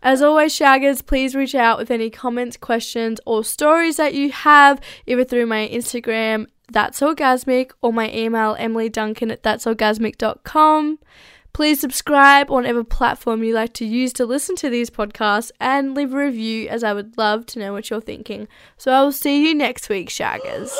As 0.00 0.22
always, 0.22 0.56
Shaggers, 0.56 1.04
please 1.04 1.34
reach 1.34 1.56
out 1.56 1.78
with 1.78 1.90
any 1.90 2.10
comments, 2.10 2.56
questions, 2.56 3.18
or 3.26 3.42
stories 3.42 3.96
that 3.96 4.14
you 4.14 4.30
have, 4.30 4.80
either 5.04 5.24
through 5.24 5.46
my 5.46 5.68
Instagram 5.68 6.46
that's 6.70 7.00
Orgasmic 7.00 7.70
or 7.80 7.92
my 7.92 8.10
email 8.12 8.56
Emily 8.58 8.88
Duncan 8.88 9.30
at 9.30 9.42
that'sorgasmic.com. 9.42 10.98
Please 11.54 11.80
subscribe 11.80 12.50
on 12.50 12.56
whatever 12.56 12.84
platform 12.84 13.42
you 13.42 13.52
like 13.54 13.72
to 13.74 13.84
use 13.84 14.12
to 14.12 14.26
listen 14.26 14.54
to 14.56 14.70
these 14.70 14.90
podcasts 14.90 15.50
and 15.58 15.94
leave 15.94 16.12
a 16.12 16.16
review 16.16 16.68
as 16.68 16.84
I 16.84 16.92
would 16.92 17.16
love 17.18 17.46
to 17.46 17.58
know 17.58 17.72
what 17.72 17.90
you're 17.90 18.00
thinking. 18.00 18.46
So 18.76 18.92
I 18.92 19.02
will 19.02 19.12
see 19.12 19.48
you 19.48 19.54
next 19.54 19.88
week, 19.88 20.08
Shaggers. 20.08 20.70